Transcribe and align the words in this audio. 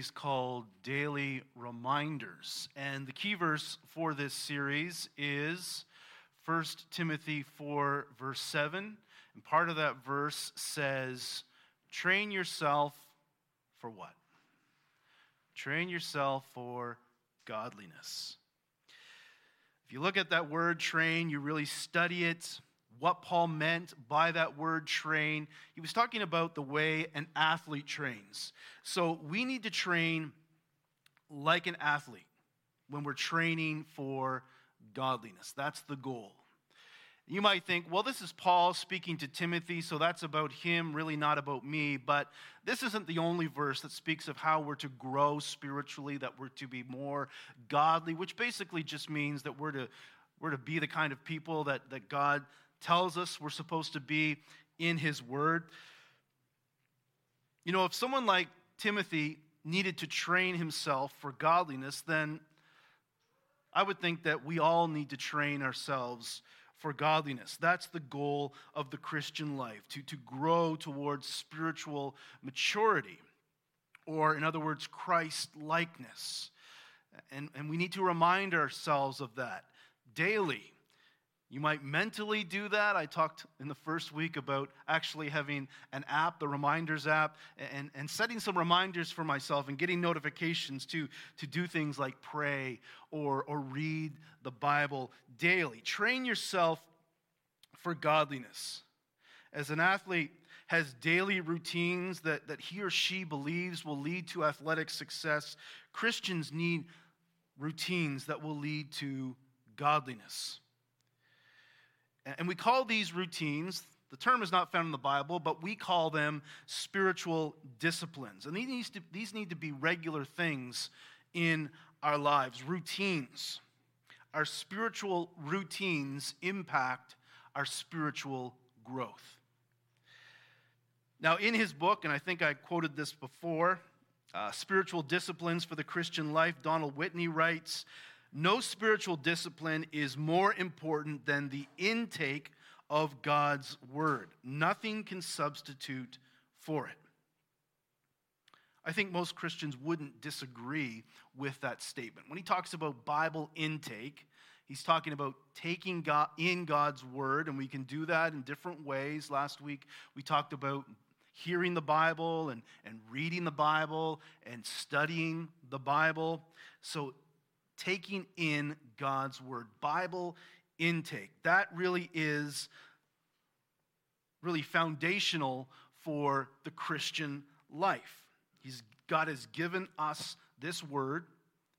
Series 0.00 0.10
called 0.10 0.64
Daily 0.82 1.42
Reminders. 1.54 2.70
And 2.74 3.06
the 3.06 3.12
key 3.12 3.34
verse 3.34 3.76
for 3.90 4.14
this 4.14 4.32
series 4.32 5.10
is 5.18 5.84
1 6.46 6.64
Timothy 6.90 7.42
4, 7.42 8.06
verse 8.18 8.40
7. 8.40 8.96
And 9.34 9.44
part 9.44 9.68
of 9.68 9.76
that 9.76 10.02
verse 10.02 10.52
says, 10.54 11.44
Train 11.90 12.30
yourself 12.30 12.94
for 13.78 13.90
what? 13.90 14.14
Train 15.54 15.90
yourself 15.90 16.46
for 16.54 16.96
godliness. 17.44 18.38
If 19.84 19.92
you 19.92 20.00
look 20.00 20.16
at 20.16 20.30
that 20.30 20.48
word 20.48 20.78
train, 20.80 21.28
you 21.28 21.40
really 21.40 21.66
study 21.66 22.24
it 22.24 22.60
what 23.00 23.22
Paul 23.22 23.48
meant 23.48 23.94
by 24.08 24.30
that 24.32 24.56
word 24.56 24.86
train. 24.86 25.48
He 25.74 25.80
was 25.80 25.92
talking 25.92 26.22
about 26.22 26.54
the 26.54 26.62
way 26.62 27.06
an 27.14 27.26
athlete 27.34 27.86
trains. 27.86 28.52
So 28.82 29.18
we 29.28 29.44
need 29.44 29.64
to 29.64 29.70
train 29.70 30.32
like 31.30 31.66
an 31.66 31.76
athlete 31.80 32.26
when 32.90 33.02
we're 33.02 33.14
training 33.14 33.86
for 33.96 34.44
godliness. 34.94 35.52
That's 35.56 35.80
the 35.82 35.96
goal. 35.96 36.32
You 37.26 37.40
might 37.40 37.64
think, 37.64 37.86
well, 37.88 38.02
this 38.02 38.20
is 38.20 38.32
Paul 38.32 38.74
speaking 38.74 39.16
to 39.18 39.28
Timothy, 39.28 39.82
so 39.82 39.98
that's 39.98 40.24
about 40.24 40.50
him, 40.50 40.92
really 40.92 41.16
not 41.16 41.38
about 41.38 41.64
me. 41.64 41.96
But 41.96 42.26
this 42.64 42.82
isn't 42.82 43.06
the 43.06 43.18
only 43.18 43.46
verse 43.46 43.82
that 43.82 43.92
speaks 43.92 44.26
of 44.26 44.36
how 44.36 44.60
we're 44.60 44.74
to 44.76 44.88
grow 44.88 45.38
spiritually, 45.38 46.16
that 46.18 46.40
we're 46.40 46.48
to 46.48 46.66
be 46.66 46.82
more 46.82 47.28
godly, 47.68 48.14
which 48.14 48.36
basically 48.36 48.82
just 48.82 49.08
means 49.08 49.44
that 49.44 49.60
we're 49.60 49.70
to, 49.70 49.88
we're 50.40 50.50
to 50.50 50.58
be 50.58 50.80
the 50.80 50.88
kind 50.88 51.12
of 51.12 51.24
people 51.24 51.62
that, 51.64 51.82
that 51.90 52.08
God 52.08 52.44
tells 52.80 53.16
us 53.16 53.40
we're 53.40 53.50
supposed 53.50 53.92
to 53.92 54.00
be 54.00 54.38
in 54.78 54.96
his 54.98 55.22
word. 55.22 55.64
You 57.64 57.72
know, 57.72 57.84
if 57.84 57.94
someone 57.94 58.26
like 58.26 58.48
Timothy 58.78 59.38
needed 59.64 59.98
to 59.98 60.06
train 60.06 60.54
himself 60.54 61.12
for 61.18 61.32
godliness, 61.32 62.02
then 62.06 62.40
I 63.72 63.82
would 63.82 64.00
think 64.00 64.24
that 64.24 64.44
we 64.44 64.58
all 64.58 64.88
need 64.88 65.10
to 65.10 65.16
train 65.16 65.62
ourselves 65.62 66.42
for 66.78 66.92
godliness. 66.94 67.58
That's 67.60 67.86
the 67.88 68.00
goal 68.00 68.54
of 68.74 68.90
the 68.90 68.96
Christian 68.96 69.58
life, 69.58 69.86
to, 69.90 70.02
to 70.02 70.16
grow 70.16 70.76
towards 70.76 71.26
spiritual 71.26 72.16
maturity, 72.42 73.20
or 74.06 74.34
in 74.34 74.42
other 74.42 74.58
words, 74.58 74.86
Christ 74.86 75.50
likeness. 75.60 76.50
And, 77.30 77.50
and 77.54 77.68
we 77.68 77.76
need 77.76 77.92
to 77.92 78.02
remind 78.02 78.54
ourselves 78.54 79.20
of 79.20 79.36
that 79.36 79.64
daily 80.14 80.72
you 81.50 81.58
might 81.58 81.82
mentally 81.82 82.44
do 82.44 82.68
that. 82.68 82.94
I 82.94 83.06
talked 83.06 83.44
in 83.58 83.66
the 83.66 83.74
first 83.74 84.12
week 84.12 84.36
about 84.36 84.70
actually 84.86 85.28
having 85.28 85.66
an 85.92 86.04
app, 86.08 86.38
the 86.38 86.46
Reminders 86.46 87.08
app, 87.08 87.36
and, 87.72 87.90
and 87.96 88.08
setting 88.08 88.38
some 88.38 88.56
reminders 88.56 89.10
for 89.10 89.24
myself 89.24 89.68
and 89.68 89.76
getting 89.76 90.00
notifications 90.00 90.86
to, 90.86 91.08
to 91.38 91.48
do 91.48 91.66
things 91.66 91.98
like 91.98 92.20
pray 92.22 92.78
or, 93.10 93.42
or 93.44 93.58
read 93.58 94.12
the 94.44 94.52
Bible 94.52 95.10
daily. 95.38 95.80
Train 95.80 96.24
yourself 96.24 96.80
for 97.78 97.94
godliness. 97.94 98.82
As 99.52 99.70
an 99.70 99.80
athlete 99.80 100.30
has 100.68 100.94
daily 101.00 101.40
routines 101.40 102.20
that, 102.20 102.46
that 102.46 102.60
he 102.60 102.80
or 102.80 102.90
she 102.90 103.24
believes 103.24 103.84
will 103.84 103.98
lead 103.98 104.28
to 104.28 104.44
athletic 104.44 104.88
success, 104.88 105.56
Christians 105.92 106.52
need 106.52 106.84
routines 107.58 108.26
that 108.26 108.40
will 108.40 108.56
lead 108.56 108.92
to 108.92 109.34
godliness. 109.74 110.60
And 112.26 112.46
we 112.46 112.54
call 112.54 112.84
these 112.84 113.14
routines, 113.14 113.82
the 114.10 114.16
term 114.16 114.42
is 114.42 114.52
not 114.52 114.72
found 114.72 114.86
in 114.86 114.92
the 114.92 114.98
Bible, 114.98 115.38
but 115.38 115.62
we 115.62 115.74
call 115.74 116.10
them 116.10 116.42
spiritual 116.66 117.56
disciplines. 117.78 118.46
And 118.46 118.56
these, 118.56 118.90
to, 118.90 119.00
these 119.12 119.32
need 119.32 119.50
to 119.50 119.56
be 119.56 119.72
regular 119.72 120.24
things 120.24 120.90
in 121.32 121.70
our 122.02 122.18
lives, 122.18 122.62
routines. 122.62 123.60
Our 124.34 124.44
spiritual 124.44 125.30
routines 125.44 126.34
impact 126.42 127.16
our 127.54 127.64
spiritual 127.64 128.54
growth. 128.84 129.36
Now, 131.20 131.36
in 131.36 131.54
his 131.54 131.72
book, 131.72 132.04
and 132.04 132.12
I 132.12 132.18
think 132.18 132.42
I 132.42 132.54
quoted 132.54 132.96
this 132.96 133.12
before, 133.12 133.80
uh, 134.32 134.50
Spiritual 134.52 135.02
Disciplines 135.02 135.64
for 135.64 135.74
the 135.74 135.84
Christian 135.84 136.32
Life, 136.32 136.54
Donald 136.62 136.96
Whitney 136.96 137.28
writes 137.28 137.84
no 138.32 138.60
spiritual 138.60 139.16
discipline 139.16 139.86
is 139.92 140.16
more 140.16 140.54
important 140.54 141.26
than 141.26 141.48
the 141.48 141.66
intake 141.78 142.52
of 142.88 143.22
God's 143.22 143.76
word. 143.92 144.28
Nothing 144.44 145.04
can 145.04 145.22
substitute 145.22 146.18
for 146.58 146.86
it. 146.86 146.94
I 148.84 148.92
think 148.92 149.12
most 149.12 149.34
Christians 149.34 149.76
wouldn't 149.76 150.20
disagree 150.20 151.04
with 151.36 151.60
that 151.60 151.82
statement. 151.82 152.28
When 152.28 152.36
he 152.36 152.42
talks 152.42 152.72
about 152.72 153.04
Bible 153.04 153.50
intake, 153.54 154.26
he's 154.68 154.82
talking 154.82 155.12
about 155.12 155.34
taking 155.54 156.00
God 156.00 156.28
in 156.38 156.64
God's 156.64 157.04
word, 157.04 157.48
and 157.48 157.58
we 157.58 157.66
can 157.66 157.82
do 157.82 158.06
that 158.06 158.32
in 158.32 158.42
different 158.42 158.84
ways. 158.84 159.30
Last 159.30 159.60
week, 159.60 159.86
we 160.16 160.22
talked 160.22 160.52
about 160.52 160.84
hearing 161.32 161.74
the 161.74 161.82
Bible 161.82 162.50
and, 162.50 162.62
and 162.84 163.00
reading 163.10 163.44
the 163.44 163.50
Bible 163.50 164.20
and 164.44 164.64
studying 164.64 165.48
the 165.68 165.78
Bible. 165.78 166.42
So 166.82 167.14
taking 167.80 168.26
in 168.36 168.76
God's 168.98 169.40
word, 169.40 169.66
Bible 169.80 170.36
intake. 170.78 171.30
That 171.42 171.68
really 171.74 172.10
is 172.14 172.68
really 174.42 174.62
foundational 174.62 175.68
for 176.02 176.50
the 176.64 176.70
Christian 176.70 177.42
life. 177.70 178.22
He's, 178.62 178.82
God 179.08 179.28
has 179.28 179.46
given 179.46 179.88
us 179.98 180.36
this 180.60 180.84
word, 180.84 181.26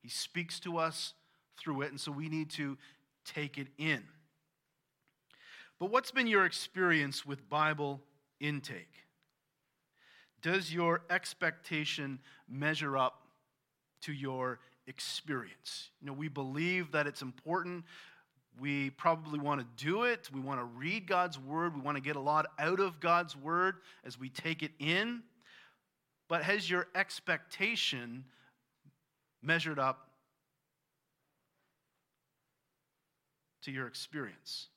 He 0.01 0.09
speaks 0.09 0.59
to 0.61 0.77
us 0.77 1.13
through 1.57 1.81
it, 1.81 1.91
and 1.91 1.99
so 1.99 2.11
we 2.11 2.29
need 2.29 2.49
to 2.51 2.77
take 3.23 3.57
it 3.57 3.67
in. 3.77 4.03
But 5.79 5.91
what's 5.91 6.11
been 6.11 6.27
your 6.27 6.45
experience 6.45 7.25
with 7.25 7.47
Bible 7.49 8.01
intake? 8.39 8.93
Does 10.41 10.73
your 10.73 11.01
expectation 11.09 12.19
measure 12.49 12.97
up 12.97 13.27
to 14.01 14.13
your 14.13 14.59
experience. 14.87 15.89
You 16.01 16.07
know, 16.07 16.13
we 16.13 16.27
believe 16.27 16.91
that 16.91 17.07
it's 17.07 17.21
important. 17.21 17.85
We 18.59 18.89
probably 18.91 19.39
want 19.39 19.61
to 19.61 19.83
do 19.83 20.03
it. 20.03 20.29
We 20.33 20.41
want 20.41 20.59
to 20.59 20.65
read 20.65 21.07
God's 21.07 21.39
word. 21.39 21.75
We 21.75 21.81
want 21.81 21.97
to 21.97 22.01
get 22.01 22.15
a 22.15 22.19
lot 22.19 22.47
out 22.59 22.79
of 22.79 22.99
God's 22.99 23.35
word 23.35 23.75
as 24.03 24.19
we 24.19 24.29
take 24.29 24.61
it 24.63 24.71
in. 24.79 25.23
But 26.27 26.43
has 26.43 26.69
your 26.69 26.87
expectation 26.95 28.25
measured 29.41 29.79
up 29.79 30.09
to 33.63 33.71
your 33.71 33.87
experience? 33.87 34.67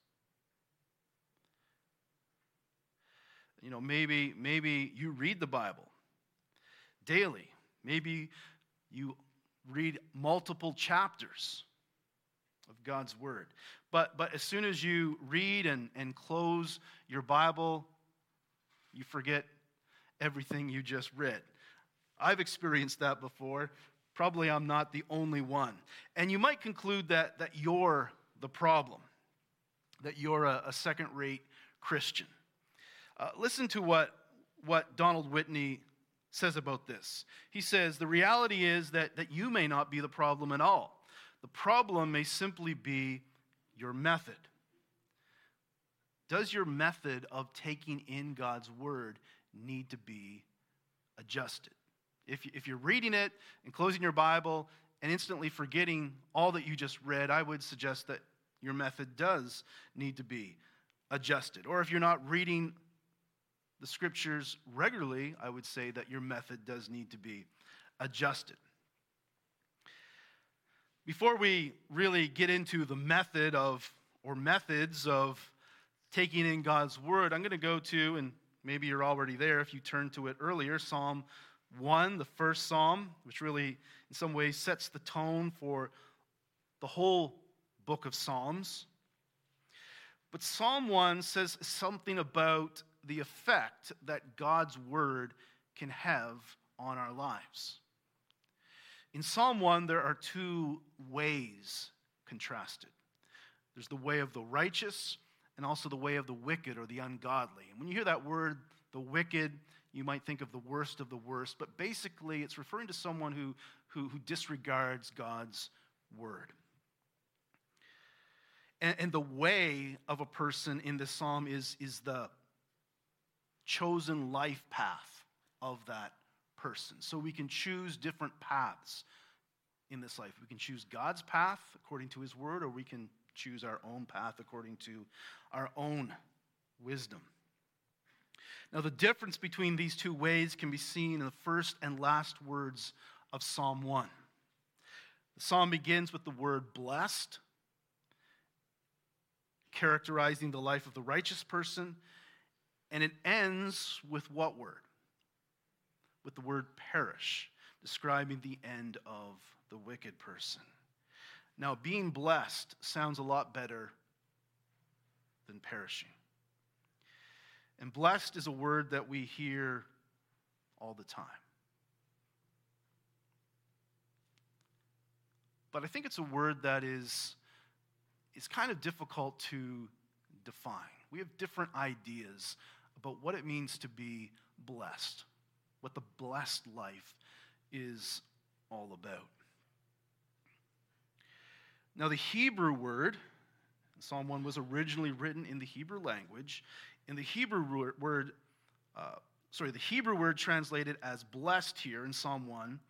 You 3.62 3.70
know, 3.70 3.80
maybe 3.80 4.34
maybe 4.36 4.92
you 4.94 5.10
read 5.10 5.40
the 5.40 5.46
Bible 5.46 5.88
daily. 7.06 7.48
Maybe 7.82 8.28
you 8.90 9.16
read 9.68 9.98
multiple 10.14 10.72
chapters 10.74 11.64
of 12.68 12.82
God's 12.84 13.18
Word. 13.18 13.46
But, 13.90 14.16
but 14.16 14.34
as 14.34 14.42
soon 14.42 14.64
as 14.64 14.82
you 14.82 15.18
read 15.28 15.66
and, 15.66 15.88
and 15.94 16.14
close 16.14 16.80
your 17.08 17.22
Bible, 17.22 17.86
you 18.92 19.04
forget 19.04 19.44
everything 20.20 20.68
you 20.68 20.82
just 20.82 21.10
read. 21.16 21.40
I've 22.18 22.40
experienced 22.40 23.00
that 23.00 23.20
before. 23.20 23.70
Probably 24.14 24.48
I'm 24.48 24.66
not 24.66 24.92
the 24.92 25.04
only 25.10 25.40
one. 25.40 25.74
And 26.16 26.30
you 26.30 26.38
might 26.38 26.60
conclude 26.60 27.08
that, 27.08 27.38
that 27.38 27.50
you're 27.54 28.12
the 28.40 28.48
problem, 28.48 29.00
that 30.02 30.18
you're 30.18 30.44
a, 30.44 30.62
a 30.66 30.72
second 30.72 31.08
rate 31.14 31.42
Christian. 31.80 32.26
Uh, 33.18 33.30
listen 33.36 33.68
to 33.68 33.82
what, 33.82 34.10
what 34.64 34.96
Donald 34.96 35.30
Whitney 35.30 35.80
says 36.34 36.56
about 36.56 36.86
this. 36.86 37.24
He 37.50 37.60
says, 37.60 37.98
The 37.98 38.06
reality 38.06 38.64
is 38.64 38.90
that, 38.90 39.16
that 39.16 39.30
you 39.30 39.50
may 39.50 39.68
not 39.68 39.90
be 39.90 40.00
the 40.00 40.08
problem 40.08 40.52
at 40.52 40.60
all. 40.60 41.00
The 41.42 41.48
problem 41.48 42.10
may 42.10 42.24
simply 42.24 42.74
be 42.74 43.22
your 43.76 43.92
method. 43.92 44.34
Does 46.28 46.52
your 46.52 46.64
method 46.64 47.26
of 47.30 47.52
taking 47.52 48.02
in 48.08 48.34
God's 48.34 48.70
word 48.70 49.18
need 49.52 49.90
to 49.90 49.96
be 49.96 50.42
adjusted? 51.18 51.74
If, 52.26 52.46
if 52.46 52.66
you're 52.66 52.78
reading 52.78 53.14
it 53.14 53.32
and 53.64 53.72
closing 53.72 54.02
your 54.02 54.12
Bible 54.12 54.68
and 55.02 55.12
instantly 55.12 55.50
forgetting 55.50 56.14
all 56.34 56.52
that 56.52 56.66
you 56.66 56.74
just 56.74 56.98
read, 57.02 57.30
I 57.30 57.42
would 57.42 57.62
suggest 57.62 58.08
that 58.08 58.20
your 58.62 58.72
method 58.72 59.16
does 59.16 59.62
need 59.94 60.16
to 60.16 60.24
be 60.24 60.56
adjusted. 61.10 61.66
Or 61.66 61.80
if 61.80 61.90
you're 61.90 62.00
not 62.00 62.28
reading 62.28 62.72
the 63.84 63.88
scriptures 63.88 64.56
regularly, 64.72 65.34
I 65.42 65.50
would 65.50 65.66
say 65.66 65.90
that 65.90 66.10
your 66.10 66.22
method 66.22 66.64
does 66.64 66.88
need 66.88 67.10
to 67.10 67.18
be 67.18 67.44
adjusted. 68.00 68.56
Before 71.04 71.36
we 71.36 71.74
really 71.90 72.26
get 72.26 72.48
into 72.48 72.86
the 72.86 72.96
method 72.96 73.54
of, 73.54 73.92
or 74.22 74.34
methods 74.34 75.06
of 75.06 75.38
taking 76.12 76.46
in 76.46 76.62
God's 76.62 76.98
word, 76.98 77.34
I'm 77.34 77.42
going 77.42 77.50
to 77.50 77.58
go 77.58 77.78
to, 77.78 78.16
and 78.16 78.32
maybe 78.64 78.86
you're 78.86 79.04
already 79.04 79.36
there 79.36 79.60
if 79.60 79.74
you 79.74 79.80
turned 79.80 80.14
to 80.14 80.28
it 80.28 80.38
earlier, 80.40 80.78
Psalm 80.78 81.22
1, 81.78 82.16
the 82.16 82.24
first 82.24 82.66
psalm, 82.66 83.10
which 83.24 83.42
really, 83.42 83.66
in 83.68 84.14
some 84.14 84.32
ways, 84.32 84.56
sets 84.56 84.88
the 84.88 85.00
tone 85.00 85.52
for 85.60 85.90
the 86.80 86.86
whole 86.86 87.34
book 87.84 88.06
of 88.06 88.14
Psalms. 88.14 88.86
But 90.32 90.42
Psalm 90.42 90.88
1 90.88 91.20
says 91.20 91.58
something 91.60 92.18
about 92.18 92.82
the 93.06 93.20
effect 93.20 93.92
that 94.06 94.36
God's 94.36 94.78
word 94.78 95.34
can 95.76 95.90
have 95.90 96.36
on 96.78 96.98
our 96.98 97.12
lives. 97.12 97.78
In 99.12 99.22
Psalm 99.22 99.60
1, 99.60 99.86
there 99.86 100.02
are 100.02 100.14
two 100.14 100.80
ways 101.10 101.90
contrasted 102.26 102.90
there's 103.74 103.88
the 103.88 103.96
way 103.96 104.20
of 104.20 104.32
the 104.32 104.40
righteous 104.40 105.18
and 105.56 105.66
also 105.66 105.88
the 105.88 105.96
way 105.96 106.16
of 106.16 106.28
the 106.28 106.32
wicked 106.32 106.78
or 106.78 106.86
the 106.86 107.00
ungodly. 107.00 107.64
And 107.70 107.78
when 107.78 107.88
you 107.88 107.94
hear 107.94 108.04
that 108.04 108.24
word, 108.24 108.58
the 108.92 109.00
wicked, 109.00 109.52
you 109.92 110.04
might 110.04 110.24
think 110.24 110.40
of 110.40 110.52
the 110.52 110.58
worst 110.58 111.00
of 111.00 111.10
the 111.10 111.16
worst, 111.16 111.56
but 111.58 111.76
basically 111.76 112.42
it's 112.42 112.56
referring 112.56 112.86
to 112.86 112.92
someone 112.92 113.32
who, 113.32 113.54
who, 113.88 114.08
who 114.08 114.18
disregards 114.20 115.10
God's 115.10 115.70
word. 116.16 116.52
And, 118.80 118.96
and 118.98 119.12
the 119.12 119.20
way 119.20 119.96
of 120.08 120.20
a 120.20 120.26
person 120.26 120.80
in 120.84 120.96
this 120.96 121.10
psalm 121.10 121.46
is, 121.46 121.76
is 121.80 122.00
the 122.00 122.28
chosen 123.64 124.32
life 124.32 124.62
path 124.70 125.24
of 125.62 125.78
that 125.86 126.12
person. 126.56 126.96
So 127.00 127.18
we 127.18 127.32
can 127.32 127.48
choose 127.48 127.96
different 127.96 128.32
paths 128.40 129.04
in 129.90 130.00
this 130.00 130.18
life. 130.18 130.32
We 130.40 130.46
can 130.46 130.58
choose 130.58 130.84
God's 130.84 131.22
path 131.22 131.60
according 131.74 132.08
to 132.10 132.20
his 132.20 132.36
word, 132.36 132.62
or 132.62 132.68
we 132.68 132.84
can 132.84 133.08
choose 133.34 133.64
our 133.64 133.80
own 133.84 134.06
path 134.06 134.34
according 134.38 134.76
to 134.78 135.04
our 135.52 135.70
own 135.76 136.12
wisdom. 136.82 137.20
Now, 138.72 138.80
the 138.80 138.90
difference 138.90 139.36
between 139.36 139.76
these 139.76 139.96
two 139.96 140.12
ways 140.12 140.56
can 140.56 140.70
be 140.70 140.76
seen 140.76 141.14
in 141.14 141.26
the 141.26 141.32
first 141.42 141.76
and 141.80 142.00
last 142.00 142.42
words 142.42 142.92
of 143.32 143.42
Psalm 143.42 143.82
1. 143.82 144.08
The 145.36 145.42
psalm 145.42 145.70
begins 145.70 146.12
with 146.12 146.24
the 146.24 146.30
word 146.30 146.72
blessed, 146.74 147.38
characterizing 149.72 150.50
the 150.50 150.60
life 150.60 150.86
of 150.86 150.94
the 150.94 151.02
righteous 151.02 151.44
person, 151.44 151.96
and 152.90 153.02
it 153.02 153.12
ends 153.24 154.00
with 154.08 154.30
what 154.30 154.58
word? 154.58 154.74
With 156.24 156.34
the 156.34 156.40
word 156.40 156.66
perish, 156.92 157.50
describing 157.82 158.40
the 158.42 158.58
end 158.64 158.98
of 159.06 159.36
the 159.70 159.76
wicked 159.76 160.18
person. 160.18 160.62
Now, 161.58 161.76
being 161.80 162.10
blessed 162.10 162.74
sounds 162.80 163.18
a 163.18 163.22
lot 163.22 163.54
better 163.54 163.90
than 165.46 165.60
perishing. 165.60 166.08
And 167.80 167.92
blessed 167.92 168.36
is 168.36 168.46
a 168.46 168.52
word 168.52 168.90
that 168.90 169.08
we 169.08 169.22
hear 169.22 169.84
all 170.80 170.94
the 170.94 171.04
time. 171.04 171.24
But 175.72 175.82
I 175.82 175.88
think 175.88 176.06
it's 176.06 176.18
a 176.18 176.22
word 176.22 176.62
that 176.62 176.84
is, 176.84 177.34
is 178.34 178.46
kind 178.46 178.70
of 178.70 178.80
difficult 178.80 179.38
to 179.50 179.88
define. 180.44 180.78
We 181.10 181.18
have 181.18 181.36
different 181.36 181.70
ideas 181.74 182.56
about 183.04 183.22
what 183.22 183.34
it 183.34 183.44
means 183.44 183.78
to 183.78 183.88
be 183.88 184.30
blessed, 184.66 185.24
what 185.80 185.94
the 185.94 186.02
blessed 186.16 186.62
life 186.74 187.14
is 187.72 188.22
all 188.70 188.90
about. 188.94 189.28
Now, 191.96 192.08
the 192.08 192.16
Hebrew 192.16 192.72
word, 192.72 193.16
Psalm 194.00 194.26
1 194.26 194.42
was 194.42 194.58
originally 194.58 195.12
written 195.12 195.46
in 195.46 195.58
the 195.58 195.66
Hebrew 195.66 196.00
language. 196.00 196.64
In 197.06 197.14
the 197.14 197.22
Hebrew 197.22 197.92
word, 198.00 198.32
uh, 198.96 199.16
sorry, 199.50 199.70
the 199.70 199.78
Hebrew 199.78 200.16
word 200.16 200.36
translated 200.36 200.96
as 201.02 201.22
blessed 201.22 201.78
here 201.78 202.04
in 202.04 202.12
Psalm 202.12 202.48
1 202.48 202.80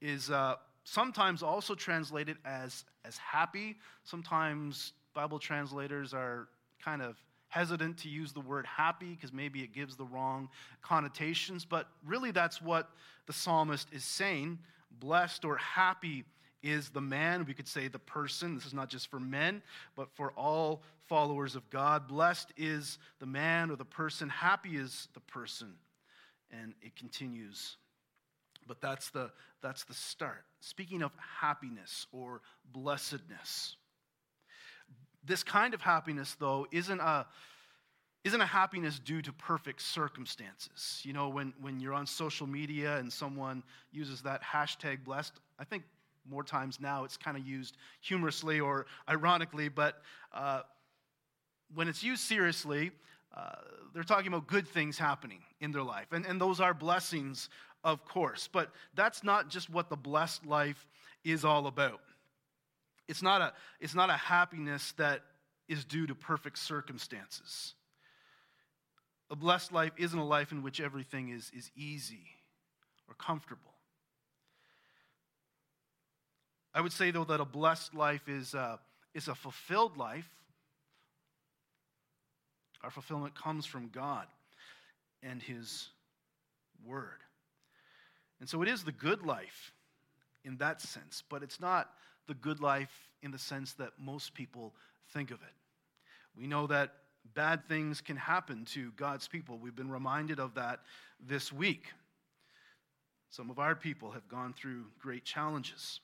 is 0.00 0.30
uh, 0.30 0.56
sometimes 0.84 1.42
also 1.42 1.74
translated 1.74 2.36
as, 2.44 2.84
as 3.04 3.16
happy. 3.16 3.76
Sometimes 4.04 4.92
Bible 5.14 5.38
translators 5.38 6.14
are 6.14 6.48
kind 6.82 7.02
of 7.02 7.16
hesitant 7.54 7.98
to 7.98 8.08
use 8.08 8.32
the 8.32 8.40
word 8.40 8.66
happy 8.66 9.10
because 9.10 9.32
maybe 9.32 9.62
it 9.62 9.72
gives 9.72 9.94
the 9.94 10.04
wrong 10.04 10.48
connotations, 10.82 11.64
but 11.64 11.86
really 12.04 12.32
that's 12.32 12.60
what 12.60 12.90
the 13.26 13.32
psalmist 13.32 13.86
is 13.92 14.02
saying. 14.02 14.58
Blessed 14.98 15.44
or 15.44 15.56
happy 15.56 16.24
is 16.64 16.88
the 16.88 17.00
man, 17.00 17.44
we 17.44 17.54
could 17.54 17.68
say 17.68 17.86
the 17.86 17.98
person. 18.00 18.56
This 18.56 18.66
is 18.66 18.74
not 18.74 18.88
just 18.88 19.08
for 19.08 19.20
men, 19.20 19.62
but 19.94 20.08
for 20.16 20.32
all 20.32 20.82
followers 21.06 21.54
of 21.54 21.70
God. 21.70 22.08
Blessed 22.08 22.52
is 22.56 22.98
the 23.20 23.26
man 23.26 23.70
or 23.70 23.76
the 23.76 23.84
person, 23.84 24.28
happy 24.28 24.70
is 24.70 25.06
the 25.14 25.20
person. 25.20 25.74
And 26.50 26.74
it 26.82 26.96
continues. 26.96 27.76
But 28.66 28.80
that's 28.80 29.10
the, 29.10 29.30
that's 29.62 29.84
the 29.84 29.94
start. 29.94 30.44
Speaking 30.58 31.02
of 31.02 31.12
happiness 31.40 32.08
or 32.10 32.40
blessedness. 32.72 33.76
This 35.26 35.42
kind 35.42 35.74
of 35.74 35.80
happiness, 35.80 36.36
though, 36.38 36.66
isn't 36.70 37.00
a, 37.00 37.26
isn't 38.24 38.40
a 38.40 38.46
happiness 38.46 38.98
due 38.98 39.22
to 39.22 39.32
perfect 39.32 39.82
circumstances. 39.82 41.00
You 41.04 41.12
know, 41.12 41.28
when, 41.28 41.54
when 41.60 41.80
you're 41.80 41.94
on 41.94 42.06
social 42.06 42.46
media 42.46 42.96
and 42.98 43.12
someone 43.12 43.62
uses 43.92 44.22
that 44.22 44.42
hashtag 44.42 45.04
blessed, 45.04 45.32
I 45.58 45.64
think 45.64 45.84
more 46.28 46.42
times 46.42 46.80
now 46.80 47.04
it's 47.04 47.16
kind 47.16 47.36
of 47.36 47.46
used 47.46 47.76
humorously 48.00 48.60
or 48.60 48.86
ironically, 49.08 49.68
but 49.68 50.00
uh, 50.32 50.62
when 51.74 51.88
it's 51.88 52.02
used 52.02 52.22
seriously, 52.22 52.90
uh, 53.36 53.52
they're 53.92 54.02
talking 54.02 54.28
about 54.28 54.46
good 54.46 54.66
things 54.68 54.98
happening 54.98 55.42
in 55.60 55.72
their 55.72 55.82
life. 55.82 56.06
And, 56.12 56.24
and 56.24 56.40
those 56.40 56.60
are 56.60 56.72
blessings, 56.72 57.48
of 57.82 58.04
course. 58.04 58.48
But 58.52 58.70
that's 58.94 59.24
not 59.24 59.48
just 59.48 59.68
what 59.70 59.90
the 59.90 59.96
blessed 59.96 60.46
life 60.46 60.86
is 61.24 61.44
all 61.44 61.66
about. 61.66 62.00
It's 63.08 63.22
not 63.22 63.40
a, 63.40 63.52
it's 63.80 63.94
not 63.94 64.10
a 64.10 64.14
happiness 64.14 64.92
that 64.92 65.20
is 65.68 65.84
due 65.84 66.06
to 66.06 66.14
perfect 66.14 66.58
circumstances. 66.58 67.74
A 69.30 69.36
blessed 69.36 69.72
life 69.72 69.92
isn't 69.96 70.18
a 70.18 70.24
life 70.24 70.52
in 70.52 70.62
which 70.62 70.80
everything 70.80 71.30
is, 71.30 71.50
is 71.54 71.70
easy 71.76 72.26
or 73.08 73.14
comfortable. 73.14 73.72
I 76.74 76.80
would 76.80 76.92
say, 76.92 77.10
though, 77.10 77.24
that 77.24 77.40
a 77.40 77.44
blessed 77.44 77.94
life 77.94 78.28
is 78.28 78.54
a, 78.54 78.80
is 79.14 79.28
a 79.28 79.34
fulfilled 79.34 79.96
life. 79.96 80.28
Our 82.82 82.90
fulfillment 82.90 83.34
comes 83.34 83.64
from 83.64 83.88
God 83.88 84.26
and 85.22 85.40
His 85.40 85.88
Word. 86.84 87.20
And 88.40 88.48
so 88.48 88.60
it 88.62 88.68
is 88.68 88.82
the 88.82 88.92
good 88.92 89.24
life 89.24 89.72
in 90.44 90.58
that 90.58 90.82
sense, 90.82 91.22
but 91.30 91.42
it's 91.42 91.60
not 91.60 91.88
the 92.26 92.34
good 92.34 92.60
life 92.60 93.08
in 93.22 93.30
the 93.30 93.38
sense 93.38 93.72
that 93.74 93.92
most 93.98 94.34
people 94.34 94.74
think 95.12 95.30
of 95.30 95.40
it. 95.42 95.54
We 96.36 96.46
know 96.46 96.66
that 96.66 96.92
bad 97.34 97.66
things 97.68 98.00
can 98.00 98.16
happen 98.16 98.64
to 98.66 98.90
God's 98.92 99.28
people. 99.28 99.58
We've 99.58 99.76
been 99.76 99.90
reminded 99.90 100.38
of 100.38 100.54
that 100.54 100.80
this 101.20 101.52
week. 101.52 101.86
Some 103.30 103.50
of 103.50 103.58
our 103.58 103.74
people 103.74 104.12
have 104.12 104.28
gone 104.28 104.52
through 104.52 104.84
great 105.00 105.24
challenges. 105.24 106.00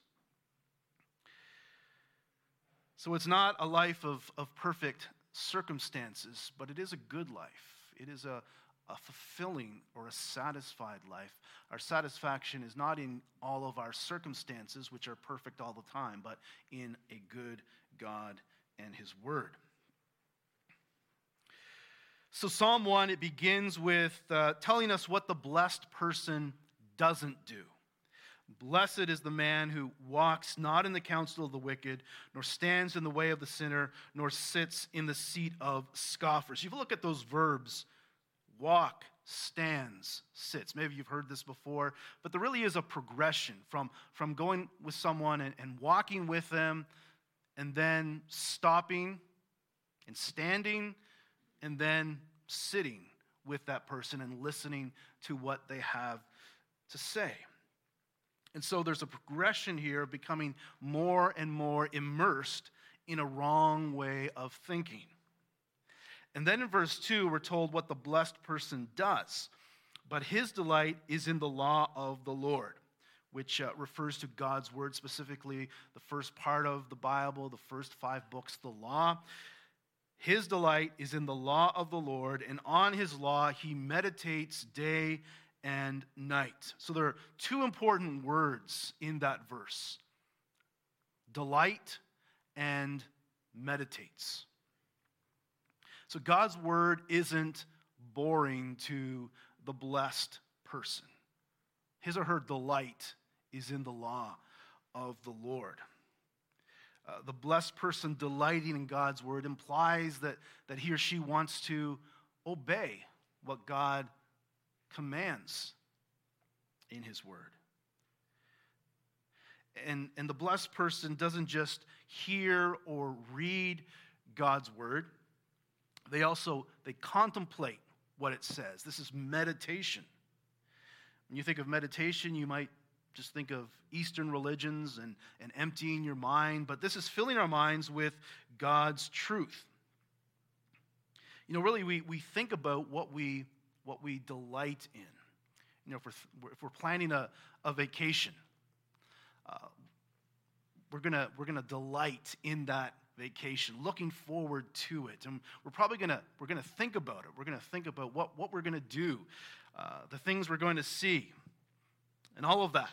So 2.96 3.14
it's 3.14 3.26
not 3.26 3.56
a 3.58 3.66
life 3.66 4.04
of, 4.04 4.30
of 4.36 4.54
perfect 4.54 5.08
circumstances, 5.32 6.52
but 6.58 6.70
it 6.70 6.78
is 6.78 6.92
a 6.92 6.96
good 6.96 7.30
life. 7.30 7.48
It 7.96 8.08
is 8.08 8.24
a, 8.24 8.42
a 8.92 8.96
fulfilling 8.96 9.80
or 9.94 10.08
a 10.08 10.12
satisfied 10.12 11.00
life. 11.10 11.38
Our 11.70 11.78
satisfaction 11.78 12.62
is 12.62 12.76
not 12.76 12.98
in 12.98 13.20
all 13.42 13.66
of 13.68 13.78
our 13.78 13.92
circumstances, 13.92 14.90
which 14.90 15.08
are 15.08 15.16
perfect 15.16 15.60
all 15.60 15.72
the 15.72 15.90
time, 15.92 16.20
but 16.22 16.38
in 16.72 16.96
a 17.10 17.20
good 17.32 17.62
God 17.98 18.40
and 18.78 18.94
His 18.94 19.14
Word. 19.22 19.50
So, 22.32 22.48
Psalm 22.48 22.84
1, 22.84 23.10
it 23.10 23.20
begins 23.20 23.78
with 23.78 24.20
uh, 24.30 24.54
telling 24.60 24.90
us 24.90 25.08
what 25.08 25.26
the 25.26 25.34
blessed 25.34 25.90
person 25.90 26.52
doesn't 26.96 27.44
do. 27.44 27.64
Blessed 28.58 29.08
is 29.08 29.20
the 29.20 29.30
man 29.30 29.70
who 29.70 29.90
walks 30.08 30.58
not 30.58 30.86
in 30.86 30.92
the 30.92 31.00
counsel 31.00 31.44
of 31.44 31.52
the 31.52 31.58
wicked, 31.58 32.02
nor 32.34 32.42
stands 32.42 32.96
in 32.96 33.04
the 33.04 33.10
way 33.10 33.30
of 33.30 33.40
the 33.40 33.46
sinner, 33.46 33.90
nor 34.14 34.30
sits 34.30 34.88
in 34.92 35.06
the 35.06 35.14
seat 35.14 35.52
of 35.60 35.86
scoffers. 35.92 36.62
You 36.64 36.70
look 36.70 36.92
at 36.92 37.02
those 37.02 37.22
verbs, 37.22 37.86
walk, 38.60 39.04
stands, 39.24 40.22
sits. 40.32 40.74
Maybe 40.74 40.94
you've 40.94 41.06
heard 41.06 41.28
this 41.28 41.42
before, 41.42 41.94
but 42.22 42.32
there 42.32 42.40
really 42.40 42.62
is 42.62 42.76
a 42.76 42.82
progression 42.82 43.56
from, 43.68 43.90
from 44.12 44.34
going 44.34 44.68
with 44.82 44.94
someone 44.94 45.40
and, 45.40 45.54
and 45.58 45.78
walking 45.80 46.26
with 46.26 46.48
them 46.50 46.86
and 47.56 47.74
then 47.74 48.22
stopping 48.28 49.20
and 50.06 50.16
standing 50.16 50.94
and 51.62 51.78
then 51.78 52.18
sitting 52.46 53.00
with 53.44 53.64
that 53.66 53.86
person 53.86 54.20
and 54.20 54.42
listening 54.42 54.92
to 55.22 55.36
what 55.36 55.68
they 55.68 55.78
have 55.78 56.20
to 56.90 56.98
say. 56.98 57.32
And 58.54 58.64
so 58.64 58.82
there's 58.82 59.02
a 59.02 59.06
progression 59.06 59.78
here 59.78 60.02
of 60.02 60.10
becoming 60.10 60.54
more 60.80 61.32
and 61.36 61.52
more 61.52 61.88
immersed 61.92 62.70
in 63.06 63.18
a 63.18 63.24
wrong 63.24 63.92
way 63.92 64.30
of 64.36 64.52
thinking. 64.66 65.06
And 66.34 66.46
then 66.46 66.62
in 66.62 66.68
verse 66.68 66.98
2, 66.98 67.28
we're 67.28 67.38
told 67.38 67.72
what 67.72 67.88
the 67.88 67.94
blessed 67.94 68.42
person 68.42 68.88
does. 68.96 69.48
But 70.08 70.24
his 70.24 70.52
delight 70.52 70.96
is 71.08 71.28
in 71.28 71.38
the 71.38 71.48
law 71.48 71.90
of 71.94 72.24
the 72.24 72.32
Lord, 72.32 72.74
which 73.32 73.60
uh, 73.60 73.70
refers 73.76 74.18
to 74.18 74.26
God's 74.26 74.72
word, 74.72 74.94
specifically 74.94 75.68
the 75.94 76.00
first 76.00 76.34
part 76.34 76.66
of 76.66 76.88
the 76.88 76.96
Bible, 76.96 77.48
the 77.48 77.56
first 77.68 77.94
five 77.94 78.28
books, 78.30 78.58
the 78.62 78.68
law. 78.68 79.18
His 80.18 80.46
delight 80.46 80.92
is 80.98 81.14
in 81.14 81.26
the 81.26 81.34
law 81.34 81.72
of 81.74 81.90
the 81.90 82.00
Lord, 82.00 82.44
and 82.46 82.60
on 82.64 82.92
his 82.92 83.18
law 83.18 83.50
he 83.52 83.72
meditates 83.72 84.64
day 84.74 85.22
and 85.64 86.04
night. 86.16 86.74
So 86.78 86.92
there 86.92 87.06
are 87.06 87.16
two 87.38 87.62
important 87.62 88.24
words 88.24 88.92
in 89.00 89.20
that 89.20 89.48
verse 89.48 89.98
delight 91.32 91.98
and 92.56 93.04
meditates. 93.54 94.46
So 96.10 96.18
God's 96.18 96.58
word 96.58 97.02
isn't 97.08 97.66
boring 98.14 98.76
to 98.86 99.30
the 99.64 99.72
blessed 99.72 100.40
person. 100.64 101.06
His 102.00 102.16
or 102.16 102.24
her 102.24 102.40
delight 102.40 103.14
is 103.52 103.70
in 103.70 103.84
the 103.84 103.92
law 103.92 104.36
of 104.92 105.22
the 105.22 105.30
Lord. 105.30 105.76
Uh, 107.08 107.18
the 107.24 107.32
blessed 107.32 107.76
person 107.76 108.16
delighting 108.18 108.74
in 108.74 108.86
God's 108.86 109.22
word 109.22 109.46
implies 109.46 110.18
that, 110.18 110.38
that 110.66 110.80
he 110.80 110.92
or 110.92 110.98
she 110.98 111.20
wants 111.20 111.60
to 111.68 111.96
obey 112.44 113.04
what 113.44 113.64
God 113.64 114.08
commands 114.92 115.74
in 116.90 117.04
his 117.04 117.24
word. 117.24 117.52
And, 119.86 120.08
and 120.16 120.28
the 120.28 120.34
blessed 120.34 120.72
person 120.72 121.14
doesn't 121.14 121.46
just 121.46 121.84
hear 122.08 122.74
or 122.84 123.14
read 123.32 123.84
God's 124.34 124.74
word, 124.74 125.06
they 126.10 126.22
also 126.22 126.66
they 126.84 126.92
contemplate 126.94 127.78
what 128.18 128.32
it 128.32 128.44
says. 128.44 128.82
This 128.84 128.98
is 128.98 129.12
meditation. 129.14 130.04
When 131.28 131.36
you 131.36 131.42
think 131.42 131.58
of 131.58 131.66
meditation, 131.66 132.34
you 132.34 132.46
might 132.46 132.68
just 133.14 133.32
think 133.32 133.50
of 133.50 133.68
Eastern 133.92 134.30
religions 134.30 134.98
and, 134.98 135.16
and 135.40 135.52
emptying 135.56 136.04
your 136.04 136.14
mind, 136.14 136.66
but 136.66 136.80
this 136.80 136.96
is 136.96 137.08
filling 137.08 137.38
our 137.38 137.48
minds 137.48 137.90
with 137.90 138.14
God's 138.58 139.08
truth. 139.08 139.64
You 141.48 141.54
know, 141.54 141.60
really, 141.60 141.82
we, 141.82 142.00
we 142.02 142.20
think 142.20 142.52
about 142.52 142.90
what 142.90 143.12
we, 143.12 143.46
what 143.84 144.02
we 144.02 144.20
delight 144.26 144.86
in. 144.94 145.00
You 145.86 145.92
know, 145.92 145.96
if 145.96 146.04
we're, 146.40 146.52
if 146.52 146.62
we're 146.62 146.68
planning 146.68 147.10
a, 147.10 147.28
a 147.64 147.72
vacation, 147.72 148.32
uh, 149.48 149.58
we're 150.92 151.00
going 151.00 151.12
to 151.12 151.28
we're 151.36 151.46
gonna 151.46 151.62
delight 151.62 152.34
in 152.44 152.66
that 152.66 152.94
vacation, 153.20 153.74
looking 153.82 154.10
forward 154.10 154.64
to 154.72 155.08
it. 155.08 155.26
And 155.26 155.40
we're 155.64 155.70
probably 155.70 155.98
going 155.98 156.08
to 156.08 156.20
we're 156.38 156.46
going 156.46 156.62
to 156.62 156.68
think 156.70 156.96
about 156.96 157.20
it. 157.20 157.30
We're 157.36 157.44
going 157.44 157.58
to 157.58 157.64
think 157.66 157.86
about 157.86 158.14
what, 158.14 158.36
what 158.36 158.52
we're 158.52 158.62
going 158.62 158.74
to 158.74 158.80
do, 158.80 159.20
uh, 159.78 160.00
the 160.08 160.18
things 160.18 160.48
we're 160.48 160.56
going 160.56 160.76
to 160.76 160.82
see, 160.82 161.30
and 162.36 162.46
all 162.46 162.62
of 162.62 162.72
that. 162.72 162.90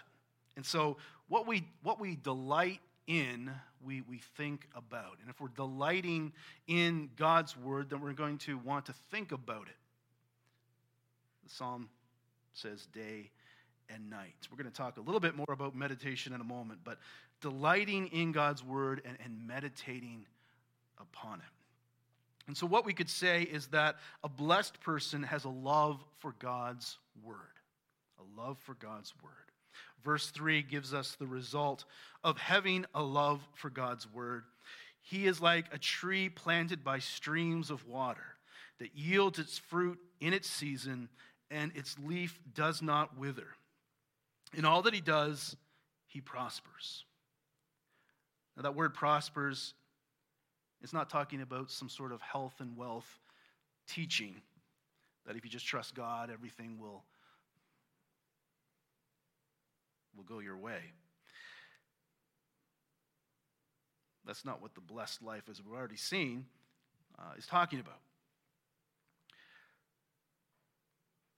And 0.55 0.65
so 0.65 0.97
what 1.29 1.47
we 1.47 1.65
what 1.81 1.99
we 1.99 2.15
delight 2.15 2.81
in, 3.07 3.51
we, 3.81 4.01
we 4.01 4.19
think 4.35 4.67
about. 4.75 5.17
And 5.21 5.29
if 5.29 5.39
we're 5.39 5.47
delighting 5.47 6.33
in 6.67 7.09
God's 7.15 7.55
word, 7.55 7.89
then 7.89 8.01
we're 8.01 8.11
going 8.11 8.37
to 8.39 8.57
want 8.57 8.85
to 8.87 8.93
think 9.11 9.31
about 9.31 9.67
it. 9.67 9.75
The 11.45 11.49
psalm 11.49 11.89
says 12.53 12.85
day 12.87 13.31
and 13.93 14.09
night. 14.09 14.35
We're 14.51 14.57
going 14.57 14.71
to 14.71 14.77
talk 14.77 14.97
a 14.97 15.01
little 15.01 15.19
bit 15.19 15.35
more 15.35 15.45
about 15.49 15.75
meditation 15.75 16.33
in 16.33 16.41
a 16.41 16.45
moment, 16.45 16.79
but 16.83 16.97
delighting 17.41 18.07
in 18.07 18.31
God's 18.31 18.63
word 18.63 19.01
and, 19.05 19.17
and 19.23 19.47
meditating 19.47 20.25
upon 20.99 21.39
it. 21.39 21.45
And 22.47 22.55
so, 22.55 22.65
what 22.65 22.85
we 22.85 22.93
could 22.93 23.09
say 23.09 23.43
is 23.43 23.67
that 23.67 23.97
a 24.23 24.29
blessed 24.29 24.79
person 24.81 25.23
has 25.23 25.43
a 25.43 25.49
love 25.49 26.03
for 26.19 26.33
God's 26.39 26.97
word. 27.23 27.37
A 28.19 28.41
love 28.41 28.57
for 28.59 28.73
God's 28.75 29.13
word. 29.21 29.33
Verse 30.03 30.29
3 30.29 30.61
gives 30.63 30.93
us 30.93 31.15
the 31.19 31.27
result 31.27 31.83
of 32.23 32.37
having 32.37 32.85
a 32.95 33.03
love 33.03 33.41
for 33.55 33.69
God's 33.69 34.11
word. 34.11 34.43
He 35.01 35.25
is 35.25 35.41
like 35.41 35.65
a 35.73 35.77
tree 35.77 36.29
planted 36.29 36.83
by 36.83 36.99
streams 36.99 37.69
of 37.69 37.85
water 37.87 38.37
that 38.79 38.95
yields 38.95 39.39
its 39.39 39.57
fruit 39.57 39.99
in 40.21 40.33
its 40.33 40.49
season, 40.49 41.09
and 41.51 41.71
its 41.75 41.97
leaf 41.99 42.39
does 42.53 42.81
not 42.81 43.17
wither. 43.17 43.47
In 44.53 44.65
all 44.65 44.81
that 44.83 44.93
he 44.93 45.01
does, 45.01 45.55
he 46.07 46.21
prospers. 46.21 47.05
Now, 48.55 48.63
that 48.63 48.75
word 48.75 48.93
prospers 48.93 49.73
is 50.81 50.93
not 50.93 51.09
talking 51.09 51.41
about 51.41 51.69
some 51.69 51.89
sort 51.89 52.11
of 52.11 52.21
health 52.21 52.55
and 52.59 52.75
wealth 52.77 53.19
teaching 53.87 54.35
that 55.25 55.35
if 55.35 55.43
you 55.43 55.51
just 55.51 55.65
trust 55.65 55.93
God, 55.93 56.29
everything 56.31 56.77
will, 56.79 57.03
will 60.15 60.23
go 60.23 60.39
your 60.39 60.57
way. 60.57 60.79
That's 64.25 64.43
not 64.43 64.61
what 64.61 64.73
the 64.75 64.81
blessed 64.81 65.21
life, 65.21 65.43
as 65.49 65.61
we've 65.63 65.77
already 65.77 65.97
seen, 65.97 66.45
uh, 67.17 67.33
is 67.37 67.45
talking 67.45 67.79
about. 67.79 67.99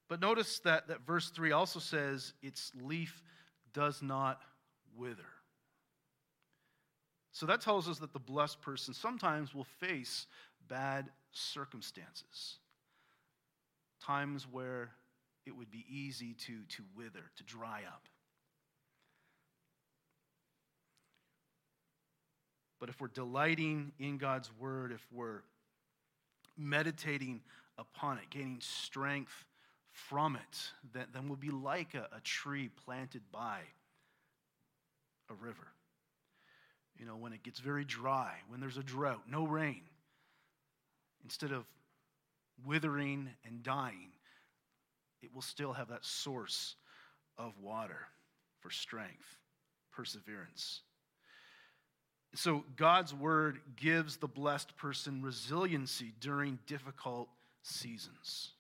But 0.10 0.20
notice 0.20 0.60
that, 0.62 0.88
that 0.88 1.06
verse 1.06 1.30
3 1.30 1.52
also 1.52 1.80
says 1.80 2.34
its 2.42 2.72
leaf 2.82 3.22
does 3.74 4.02
not 4.02 4.42
wither. 4.98 5.22
So 7.32 7.46
that 7.46 7.62
tells 7.62 7.88
us 7.88 8.00
that 8.00 8.12
the 8.12 8.20
blessed 8.20 8.60
person 8.60 8.94
sometimes 8.94 9.54
will 9.54 9.68
face 9.80 10.26
bad 10.68 11.10
circumstances, 11.32 12.58
times 14.04 14.48
where 14.52 14.90
it 15.46 15.56
would 15.56 15.70
be 15.70 15.86
easy 15.88 16.34
to, 16.34 16.64
to 16.70 16.84
wither, 16.98 17.32
to 17.38 17.44
dry 17.44 17.84
up. 17.88 18.08
But 22.80 22.90
if 22.90 23.00
we're 23.00 23.08
delighting 23.10 23.92
in 24.00 24.18
God's 24.18 24.50
word, 24.60 24.92
if 24.92 25.06
we're 25.12 25.44
meditating 26.58 27.42
upon 27.78 28.18
it, 28.18 28.30
gaining 28.32 28.60
strength 28.62 29.46
from 29.92 30.36
it, 30.36 30.72
then, 30.94 31.06
then 31.14 31.28
we'll 31.28 31.38
be 31.38 31.52
like 31.52 31.94
a, 31.96 32.08
a 32.16 32.22
tree 32.24 32.70
planted 32.86 33.22
by 33.32 33.60
a 35.30 35.34
river. 35.34 35.68
You 36.98 37.06
know, 37.06 37.16
when 37.16 37.34
it 37.34 37.44
gets 37.44 37.60
very 37.60 37.86
dry, 37.86 38.34
when 38.50 38.60
there's 38.60 38.78
a 38.78 38.84
drought, 38.84 39.22
no 39.30 39.46
rain, 39.46 39.82
instead 41.24 41.52
of 41.52 41.66
withering 42.66 43.30
and 43.46 43.64
dying, 43.64 44.12
it 45.22 45.34
will 45.34 45.42
still 45.42 45.74
have 45.74 45.90
that 45.90 46.06
source 46.06 46.76
of 47.38 47.54
water 47.62 48.08
for 48.60 48.70
strength, 48.70 49.38
perseverance. 49.92 50.82
So, 52.36 52.64
God's 52.76 53.14
word 53.14 53.60
gives 53.76 54.18
the 54.18 54.28
blessed 54.28 54.78
person 54.78 55.24
resiliency 55.24 56.14
during 56.20 56.60
difficult 56.68 57.28
seasons. 57.64 58.52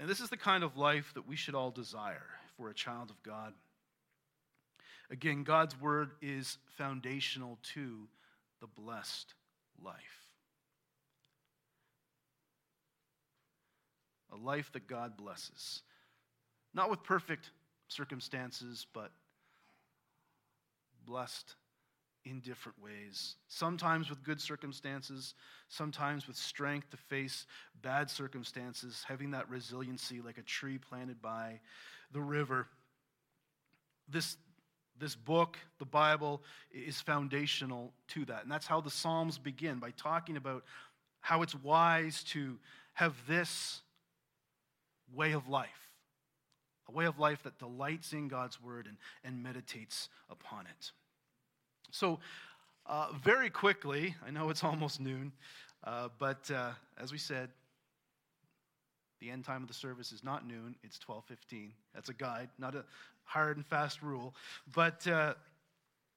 And 0.00 0.08
this 0.08 0.20
is 0.20 0.30
the 0.30 0.36
kind 0.38 0.64
of 0.64 0.78
life 0.78 1.12
that 1.14 1.28
we 1.28 1.36
should 1.36 1.54
all 1.54 1.70
desire 1.70 2.26
if 2.46 2.58
we're 2.58 2.70
a 2.70 2.74
child 2.74 3.10
of 3.10 3.22
God. 3.22 3.52
Again, 5.10 5.44
God's 5.44 5.78
word 5.78 6.12
is 6.22 6.56
foundational 6.78 7.58
to 7.74 8.08
the 8.60 8.66
blessed 8.66 9.34
life. 9.84 9.94
A 14.32 14.36
life 14.36 14.72
that 14.72 14.86
God 14.86 15.18
blesses. 15.18 15.82
Not 16.72 16.88
with 16.88 17.02
perfect 17.02 17.50
circumstances, 17.88 18.86
but 18.94 19.10
blessed 21.04 21.56
in 22.24 22.40
different 22.40 22.82
ways. 22.82 23.36
Sometimes 23.48 24.10
with 24.10 24.22
good 24.22 24.40
circumstances, 24.40 25.34
sometimes 25.68 26.26
with 26.26 26.36
strength 26.36 26.90
to 26.90 26.96
face 26.96 27.46
bad 27.82 28.10
circumstances, 28.10 29.04
having 29.06 29.30
that 29.30 29.48
resiliency 29.48 30.20
like 30.20 30.38
a 30.38 30.42
tree 30.42 30.78
planted 30.78 31.22
by 31.22 31.60
the 32.12 32.20
river. 32.20 32.66
This, 34.08 34.36
this 34.98 35.14
book, 35.16 35.56
the 35.78 35.86
Bible, 35.86 36.42
is 36.72 37.00
foundational 37.00 37.92
to 38.08 38.24
that. 38.26 38.42
And 38.42 38.52
that's 38.52 38.66
how 38.66 38.80
the 38.80 38.90
Psalms 38.90 39.38
begin 39.38 39.78
by 39.78 39.92
talking 39.92 40.36
about 40.36 40.64
how 41.20 41.42
it's 41.42 41.54
wise 41.54 42.22
to 42.24 42.58
have 42.94 43.14
this 43.26 43.80
way 45.14 45.32
of 45.32 45.48
life, 45.48 45.90
a 46.88 46.92
way 46.92 47.06
of 47.06 47.18
life 47.18 47.42
that 47.44 47.58
delights 47.58 48.12
in 48.12 48.28
God's 48.28 48.60
word 48.60 48.86
and, 48.86 48.96
and 49.24 49.42
meditates 49.42 50.08
upon 50.28 50.66
it. 50.66 50.92
So, 51.90 52.18
uh, 52.86 53.08
very 53.22 53.50
quickly, 53.50 54.14
I 54.26 54.30
know 54.30 54.50
it's 54.50 54.64
almost 54.64 55.00
noon, 55.00 55.32
uh, 55.84 56.08
but 56.18 56.50
uh, 56.50 56.72
as 56.98 57.12
we 57.12 57.18
said, 57.18 57.50
the 59.20 59.30
end 59.30 59.44
time 59.44 59.62
of 59.62 59.68
the 59.68 59.74
service 59.74 60.12
is 60.12 60.24
not 60.24 60.46
noon, 60.46 60.76
it's 60.82 60.98
12:15. 60.98 61.70
That's 61.94 62.08
a 62.08 62.14
guide, 62.14 62.48
not 62.58 62.74
a 62.74 62.84
hard 63.24 63.56
and 63.56 63.66
fast 63.66 64.02
rule. 64.02 64.34
But 64.72 65.06
uh, 65.06 65.34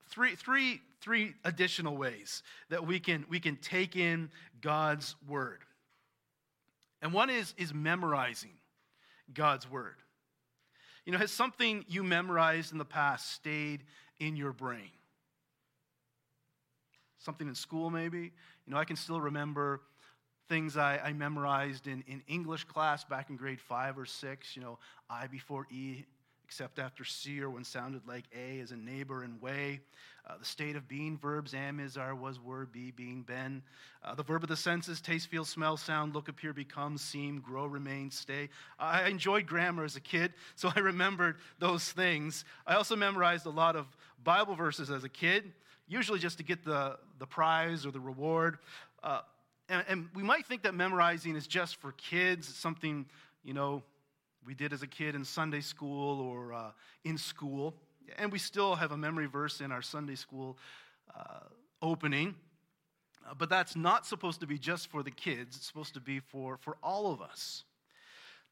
three, 0.09 0.35
three, 0.35 0.81
three 1.01 1.33
additional 1.43 1.97
ways 1.97 2.43
that 2.69 2.85
we 2.85 2.99
can, 2.99 3.25
we 3.29 3.39
can 3.39 3.57
take 3.57 3.95
in 3.95 4.29
God's 4.61 5.15
word. 5.27 5.59
And 7.01 7.13
one 7.13 7.29
is, 7.29 7.53
is 7.57 7.73
memorizing 7.73 8.53
God's 9.33 9.69
word. 9.69 9.95
You 11.05 11.11
know, 11.11 11.17
has 11.19 11.31
something 11.31 11.83
you 11.89 12.03
memorized 12.03 12.71
in 12.71 12.77
the 12.77 12.85
past 12.85 13.31
stayed 13.33 13.83
in 14.19 14.37
your 14.37 14.53
brain? 14.53 14.91
Something 17.23 17.47
in 17.47 17.55
school, 17.55 17.89
maybe? 17.89 18.19
You 18.65 18.73
know, 18.73 18.77
I 18.77 18.83
can 18.83 18.97
still 18.97 19.21
remember 19.21 19.81
things 20.49 20.75
I, 20.75 20.99
I, 21.01 21.13
memorized 21.13 21.87
in, 21.87 22.03
in 22.05 22.21
English 22.27 22.65
class 22.65 23.05
back 23.05 23.29
in 23.29 23.37
grade 23.37 23.61
five 23.61 23.97
or 23.97 24.05
six, 24.05 24.57
you 24.57 24.61
know, 24.61 24.77
I 25.09 25.27
before 25.27 25.65
E, 25.71 26.03
except 26.43 26.79
after 26.79 27.05
C, 27.05 27.41
or 27.41 27.49
when 27.49 27.63
sounded 27.63 28.01
like 28.05 28.25
A 28.35 28.59
as 28.59 28.71
a 28.71 28.75
neighbor 28.75 29.23
and 29.23 29.41
way. 29.41 29.79
Uh, 30.27 30.37
the 30.37 30.45
state 30.45 30.75
of 30.75 30.85
being, 30.87 31.17
verbs, 31.17 31.53
am, 31.53 31.79
is, 31.79 31.97
are, 31.97 32.13
was, 32.13 32.41
were, 32.41 32.65
be, 32.65 32.91
being, 32.91 33.23
been. 33.23 33.61
Uh, 34.03 34.15
the 34.15 34.23
verb 34.23 34.43
of 34.43 34.49
the 34.49 34.55
senses, 34.55 34.99
taste, 34.99 35.27
feel, 35.29 35.45
smell, 35.45 35.77
sound, 35.77 36.13
look, 36.13 36.27
appear, 36.27 36.51
become, 36.53 36.97
seem, 36.97 37.39
grow, 37.39 37.65
remain, 37.65 38.11
stay. 38.11 38.49
I 38.77 39.07
enjoyed 39.07 39.47
grammar 39.47 39.85
as 39.85 39.95
a 39.95 40.01
kid, 40.01 40.33
so 40.55 40.71
I 40.75 40.79
remembered 40.79 41.37
those 41.59 41.89
things. 41.91 42.43
I 42.67 42.75
also 42.75 42.95
memorized 42.97 43.45
a 43.45 43.49
lot 43.49 43.77
of 43.77 43.87
Bible 44.23 44.55
verses 44.55 44.89
as 44.89 45.03
a 45.03 45.09
kid, 45.09 45.53
usually 45.93 46.19
just 46.19 46.37
to 46.39 46.43
get 46.43 46.65
the, 46.65 46.97
the 47.19 47.27
prize 47.27 47.85
or 47.85 47.91
the 47.91 47.99
reward. 47.99 48.57
Uh, 49.03 49.21
and, 49.69 49.85
and 49.87 50.09
we 50.15 50.23
might 50.23 50.45
think 50.45 50.63
that 50.63 50.73
memorizing 50.73 51.35
is 51.35 51.47
just 51.47 51.75
for 51.77 51.91
kids, 51.93 52.53
something, 52.53 53.05
you 53.43 53.53
know, 53.53 53.83
we 54.45 54.53
did 54.53 54.73
as 54.73 54.81
a 54.81 54.87
kid 54.87 55.15
in 55.15 55.23
Sunday 55.23 55.61
school 55.61 56.19
or 56.19 56.53
uh, 56.53 56.71
in 57.05 57.17
school. 57.17 57.75
And 58.17 58.31
we 58.31 58.39
still 58.39 58.75
have 58.75 58.91
a 58.91 58.97
memory 58.97 59.27
verse 59.27 59.61
in 59.61 59.71
our 59.71 59.81
Sunday 59.81 60.15
school 60.15 60.57
uh, 61.17 61.39
opening. 61.81 62.35
Uh, 63.25 63.33
but 63.37 63.49
that's 63.49 63.75
not 63.75 64.05
supposed 64.05 64.41
to 64.41 64.47
be 64.47 64.57
just 64.57 64.89
for 64.89 65.03
the 65.03 65.11
kids, 65.11 65.55
it's 65.55 65.67
supposed 65.67 65.93
to 65.93 66.01
be 66.01 66.19
for, 66.19 66.57
for 66.57 66.75
all 66.83 67.13
of 67.13 67.21
us. 67.21 67.63